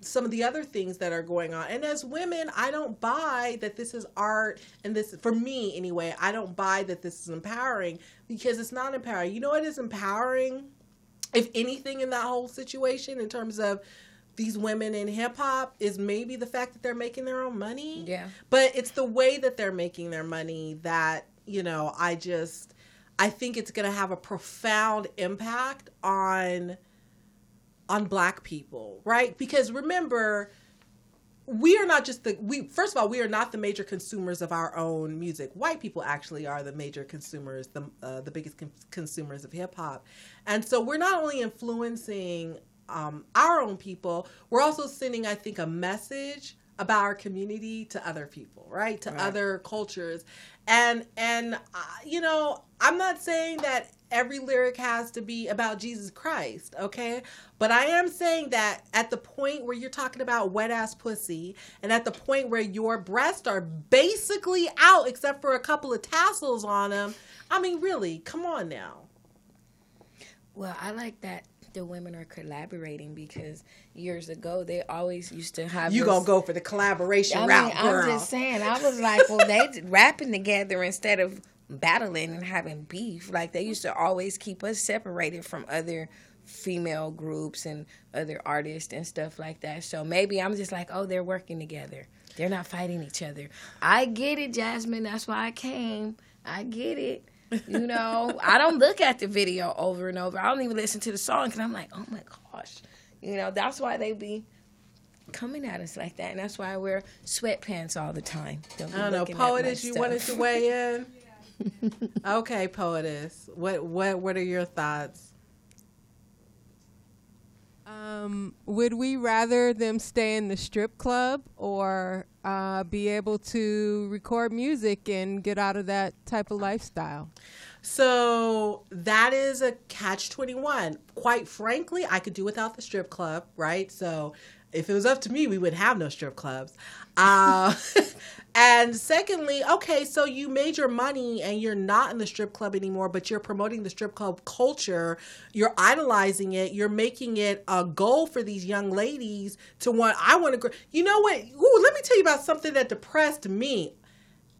[0.00, 1.66] some of the other things that are going on.
[1.68, 6.14] And as women, I don't buy that this is art and this for me anyway,
[6.20, 9.32] I don't buy that this is empowering because it's not empowering.
[9.32, 10.64] You know what is empowering?
[11.34, 13.80] If anything in that whole situation in terms of
[14.36, 18.04] these women in hip hop is maybe the fact that they're making their own money.
[18.06, 18.28] Yeah.
[18.50, 22.74] But it's the way that they're making their money that, you know, I just
[23.18, 26.76] I think it's going to have a profound impact on
[27.88, 29.36] on black people, right?
[29.38, 30.52] Because remember,
[31.46, 34.42] we are not just the we first of all we are not the major consumers
[34.42, 38.58] of our own music white people actually are the major consumers the uh, the biggest
[38.58, 40.04] con- consumers of hip hop
[40.46, 42.58] and so we're not only influencing
[42.88, 48.08] um, our own people, we're also sending, I think, a message about our community to
[48.08, 49.00] other people, right?
[49.02, 49.20] To Right.
[49.20, 50.24] other cultures,
[50.68, 55.78] and and uh, you know, I'm not saying that every lyric has to be about
[55.78, 57.22] Jesus Christ, okay?
[57.58, 61.56] But I am saying that at the point where you're talking about wet ass pussy,
[61.82, 66.02] and at the point where your breasts are basically out except for a couple of
[66.02, 67.14] tassels on them,
[67.50, 69.08] I mean, really, come on now.
[70.54, 71.44] Well, I like that
[71.78, 73.62] the women are collaborating because
[73.94, 75.92] years ago they always used to have.
[75.92, 78.02] You this- gonna go for the collaboration I mean, route, girl?
[78.02, 78.62] I'm just saying.
[78.62, 83.32] I was like, well, they rapping together instead of battling and having beef.
[83.32, 86.08] Like they used to always keep us separated from other
[86.44, 89.84] female groups and other artists and stuff like that.
[89.84, 92.08] So maybe I'm just like, oh, they're working together.
[92.36, 93.50] They're not fighting each other.
[93.80, 95.04] I get it, Jasmyne.
[95.04, 96.16] That's why I came.
[96.44, 97.24] I get it.
[97.66, 100.38] You know, I don't look at the video over and over.
[100.38, 102.20] I don't even listen to the song because I'm like, oh my
[102.52, 102.78] gosh.
[103.22, 104.44] You know, that's why they be
[105.32, 106.30] coming at us like that.
[106.30, 108.62] And that's why I wear sweatpants all the time.
[108.76, 109.84] Don't be I don't know, looking at my poetess.
[109.84, 110.00] You stuff.
[110.00, 110.94] wanted to weigh
[111.82, 111.92] in.
[112.24, 113.48] okay, poetess.
[113.54, 115.32] What what what are your thoughts?
[117.86, 124.08] Um, would we rather them stay in the strip club or uh, be able to
[124.10, 127.30] record music and get out of that type of lifestyle?
[127.82, 130.98] So that is a catch 21.
[131.14, 133.90] Quite frankly, I could do without the strip club, right?
[133.90, 134.34] So
[134.72, 136.74] if it was up to me, we would have no strip clubs.
[137.18, 137.74] Uh,
[138.56, 142.76] and secondly, okay, so you made your money and you're not in the strip club
[142.76, 145.18] anymore, but you're promoting the strip club culture.
[145.54, 146.72] You're idolizing it.
[146.72, 151.04] You're making it a goal for these young ladies to want, I want to, you
[151.04, 151.38] know what?
[151.40, 153.94] Ooh, let me tell you about something that depressed me.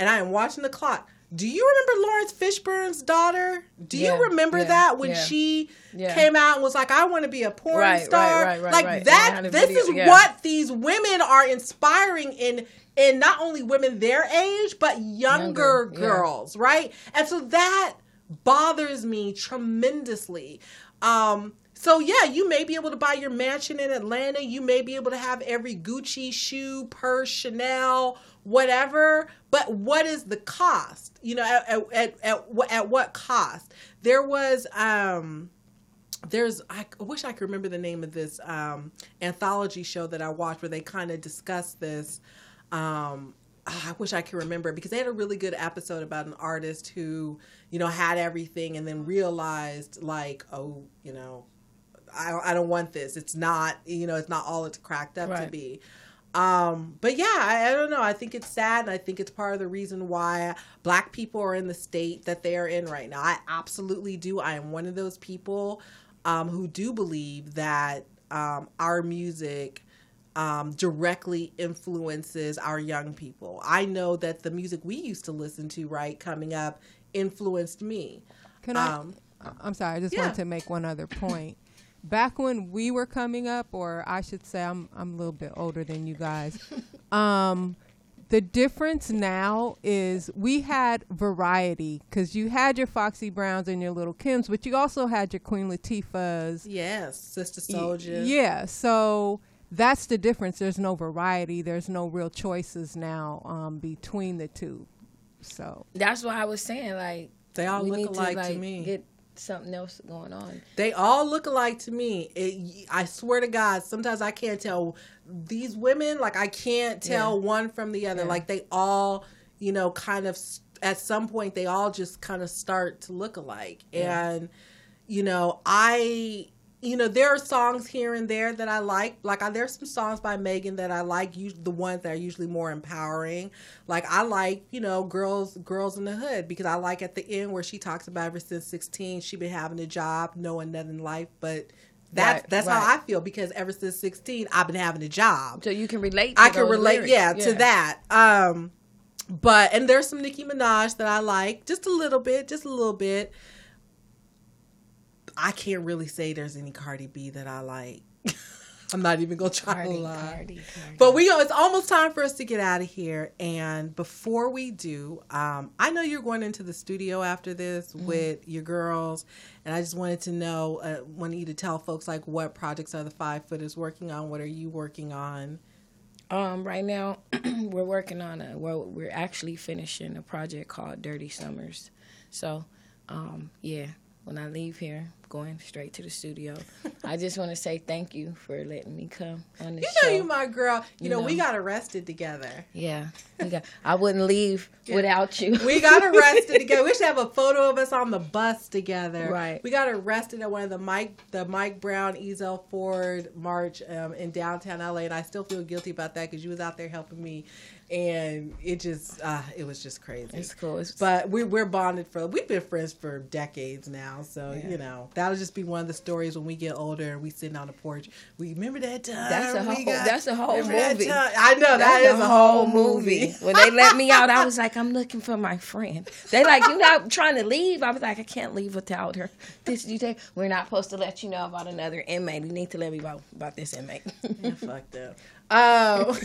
[0.00, 1.10] And I am watching the clock.
[1.34, 3.64] Do you remember Laurence Fishburne's daughter?
[3.86, 5.24] Do Yeah, you remember yeah, that when yeah.
[5.24, 8.44] she came out and was like, "I want to be a porn Right, star"?
[8.44, 9.34] right, right, like that.
[9.36, 12.66] And they had a This video- is what these women are inspiring in
[12.96, 16.92] in not only women their age but younger, Younger, girls, right?
[17.14, 17.94] And so that
[18.44, 20.60] bothers me tremendously.
[21.02, 24.42] Um, so yeah, you may be able to buy your mansion in Atlanta.
[24.42, 28.18] You may be able to have every Gucci shoe, purse, Chanel,
[28.48, 29.28] whatever.
[29.50, 31.18] But what is the cost?
[31.22, 33.74] You know, at at at, at, what- cost?
[34.02, 35.50] There was um
[36.28, 38.90] there's I wish I could remember the name of this um,
[39.22, 42.20] anthology show that I watched where they kind of discussed this.
[42.72, 43.34] Um,
[43.66, 46.34] ah, I wish I could remember because they had a really good episode about an
[46.34, 47.38] artist who
[47.70, 51.44] you know had everything and then realized like oh you know
[52.14, 53.16] I I don't want this.
[53.16, 55.80] It's not you know it's not all it's cracked up to be.
[56.38, 58.00] Um, but yeah, I, I don't know.
[58.00, 61.40] I think it's sad, and I think it's part of the reason why black people
[61.40, 63.18] are in the state that they are in right now.
[63.18, 64.38] I absolutely do.
[64.38, 65.82] I am one of those people
[66.24, 69.84] um, who do believe that um, our music
[70.36, 73.60] um, directly influences our young people.
[73.64, 76.80] I know that the music we used to listen to, right, coming up,
[77.14, 78.22] influenced me.
[78.62, 78.92] Can I?
[78.92, 79.14] Um,
[79.60, 79.96] I'm sorry.
[79.96, 80.26] I just yeah.
[80.26, 81.56] want to make one other point.
[82.08, 85.52] Back when we were coming up, or I should say, I'm I'm a little bit
[85.56, 86.58] older than you guys.
[87.12, 87.76] um,
[88.28, 93.92] the difference now is we had variety because you had your Foxy Browns and your
[93.92, 96.66] Little Kims, but you also had your Queen Latifahs.
[96.68, 97.78] Yes, Sister Y-
[98.26, 99.40] Yeah, so
[99.72, 100.58] that's the difference.
[100.58, 101.62] There's no variety.
[101.62, 104.86] There's no real choices now um, between the two.
[105.40, 108.84] So That's what I was saying like They all look alike to like, me.
[108.84, 109.04] Get
[109.38, 110.60] something else going on.
[110.76, 112.30] They all look alike to me.
[112.34, 116.18] It, I swear to God, sometimes I can't tell these women.
[116.18, 117.44] Like I can't tell Yeah.
[117.46, 118.22] one from the other.
[118.22, 118.28] Yeah.
[118.28, 119.24] Like they all,
[119.58, 120.38] you know, kind of
[120.82, 123.84] at some point they all just kind of start to look alike.
[123.92, 124.30] Yeah.
[124.30, 124.48] And
[125.06, 126.48] you know, I.
[126.80, 129.18] You know, there are songs here and there that I like.
[129.24, 131.36] Like, I, there's some songs by Megan that I like.
[131.36, 133.50] Usually, the ones that are usually more empowering.
[133.88, 137.28] Like, I like, you know, girls, girls in the hood because I like at the
[137.28, 140.90] end where she talks about ever since 16 she been having a job, knowing nothing
[140.90, 141.26] in life.
[141.40, 141.72] But
[142.12, 142.80] that's Right, that's right.
[142.80, 145.64] how I feel because ever since 16 I've been having a job.
[145.64, 146.36] So you can relate.
[146.36, 147.10] To I can relate, lyrics.
[147.10, 148.00] yeah, to that.
[148.08, 148.70] Um,
[149.28, 152.68] but and there's some Nicki Minaj that I like, just a little bit, just a
[152.70, 153.32] little bit.
[155.38, 158.02] I can't really say there's any Cardi B that I like.
[158.92, 160.16] I'm not even gonna try Cardi, to lie.
[160.16, 160.96] Cardi, Cardi.
[160.98, 161.40] But we go.
[161.40, 163.32] It's almost time for us to get out of here.
[163.38, 168.06] And before we do, um, I know you're going into the studio after this Mm-hmm.
[168.06, 169.26] with your girls,
[169.66, 172.94] and I just wanted to know, uh, wanted you to tell folks like what projects
[172.94, 174.30] are the Five Footers working on?
[174.30, 175.58] What are you working on?
[176.30, 177.18] Um, right now,
[177.60, 178.56] we're working on a.
[178.56, 181.90] Well, we're actually finishing a project called Dirty Summers.
[182.30, 182.64] So,
[183.10, 183.86] um, yeah,
[184.24, 186.56] when I leave here, going straight to the studio.
[187.04, 189.88] I just want to say thank you for letting me come on the show.
[189.88, 190.08] You show.
[190.08, 190.84] know you my girl.
[190.98, 192.64] You, You know, we got arrested together.
[192.72, 193.08] Yeah,
[193.40, 195.58] we got, I wouldn't leave without you.
[195.64, 196.84] We got arrested together.
[196.84, 199.28] We should have a photo of us on the bus together.
[199.30, 199.62] Right.
[199.62, 204.14] We got arrested at one of the Mike the Mike Brown Ezell Ford march um,
[204.14, 206.88] in downtown LA, and I still feel guilty about that because you was out there
[206.88, 207.44] helping me,
[207.90, 210.28] and it just uh, it was just crazy.
[210.36, 210.74] It's cool.
[210.78, 214.68] It's- but we we're bonded for we've been friends for decades now, so Yeah.
[214.70, 217.30] you know that'll just be one of the stories when we get older and we
[217.30, 218.10] sitting on the porch.
[218.38, 219.14] We remember that time.
[219.30, 219.84] That's a whole.
[219.84, 221.10] got- that's a whole movie.
[221.10, 223.30] I know that That's is a whole movie.
[223.40, 226.08] when they let me out, I was like, I'm looking for my friend.
[226.30, 227.82] They like, you're not trying to leave.
[227.82, 229.30] I was like, I can't leave without her.
[229.64, 230.18] This you take.
[230.34, 232.42] We're not supposed to let you know about another inmate.
[232.44, 234.02] You need to let me about about this inmate.
[234.58, 235.16] fucked up.
[235.50, 236.16] Um,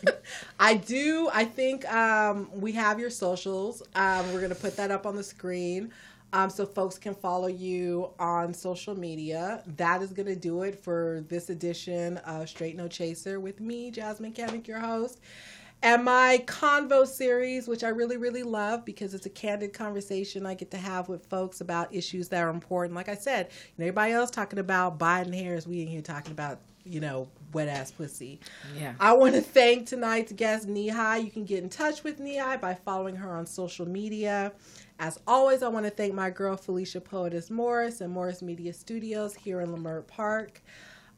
[0.58, 1.30] I do.
[1.32, 3.82] I think um, we have your socials.
[3.94, 5.92] Um, we're gonna put that up on the screen.
[6.32, 9.62] Um, so folks can follow you on social media.
[9.76, 13.92] That is going to do it for this edition of Straight No Chaser with me,
[13.92, 15.20] Jasmyne Cannick, your host.
[15.82, 20.54] And my convo series, which I really, really love because it's a candid conversation I
[20.54, 22.96] get to have with folks about issues that are important.
[22.96, 26.32] Like I said, you know, everybody else talking about Biden Harris, we in here talking
[26.32, 28.40] about, you know, wet ass pussy.
[28.78, 28.94] Yeah.
[29.00, 31.24] I want to thank tonight's guest, Nehai.
[31.24, 34.52] You can get in touch with Nehai by following her on social media.
[34.98, 39.34] As always, I want to thank my girl Felicia Poetess Morris and Morris Media Studios
[39.34, 40.62] here in Leimert Park.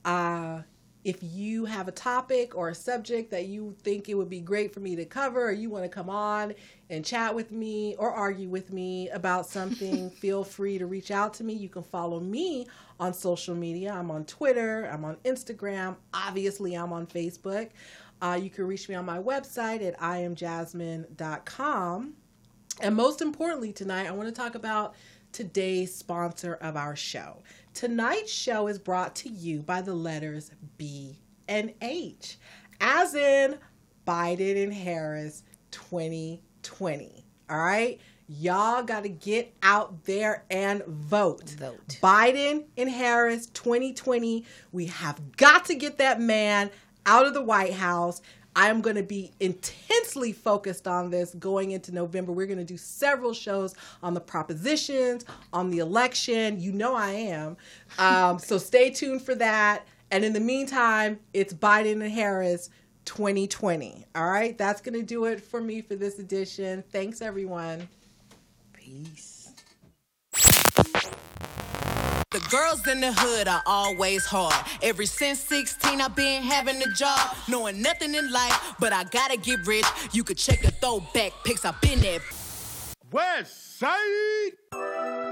[0.04, 0.62] Uh,
[1.04, 4.74] if you have a topic or a subject that you think it would be great
[4.74, 6.54] for me to cover, or you want to come on
[6.90, 11.34] and chat with me or argue with me about something, feel free to reach out
[11.34, 11.52] to me.
[11.54, 12.66] You can follow me
[12.98, 13.92] on social media.
[13.92, 17.70] I'm on Twitter, I'm on Instagram, obviously, I'm on Facebook.
[18.20, 22.14] Uh, you can reach me on my website at iamjasmine.com.
[22.80, 24.94] And most importantly, tonight, I want to talk about
[25.32, 27.42] today's sponsor of our show.
[27.74, 32.38] Tonight's show is brought to you by the letters B and H,
[32.80, 33.58] as in
[34.06, 37.24] Biden and Harris 2020.
[37.50, 38.00] All right?
[38.30, 41.50] Y'all got to get out there and vote.
[41.50, 41.98] Vote.
[42.02, 44.44] Biden and Harris 2020.
[44.70, 46.70] We have got to get that man
[47.06, 48.20] out of the White House.
[48.58, 52.32] I am going to be intensely focused on this going into November.
[52.32, 56.58] We're going to do several shows on the propositions, on the election.
[56.58, 57.56] You know I am.
[58.00, 59.86] Um, so stay tuned for that.
[60.10, 62.70] And in the meantime, it's Biden and Harris
[63.04, 64.04] 2020.
[64.16, 66.82] All right, that's going to do it for me for this edition.
[66.90, 67.88] Thanks, everyone.
[68.72, 69.37] Peace.
[72.38, 74.54] The girls in the hood are always hard.
[74.80, 79.36] Ever since 16, I've been having a job, knowing nothing in life, but I gotta
[79.36, 79.84] get rich.
[80.12, 82.20] You could check the throwback pics, I've been there.
[83.10, 85.27] West Side.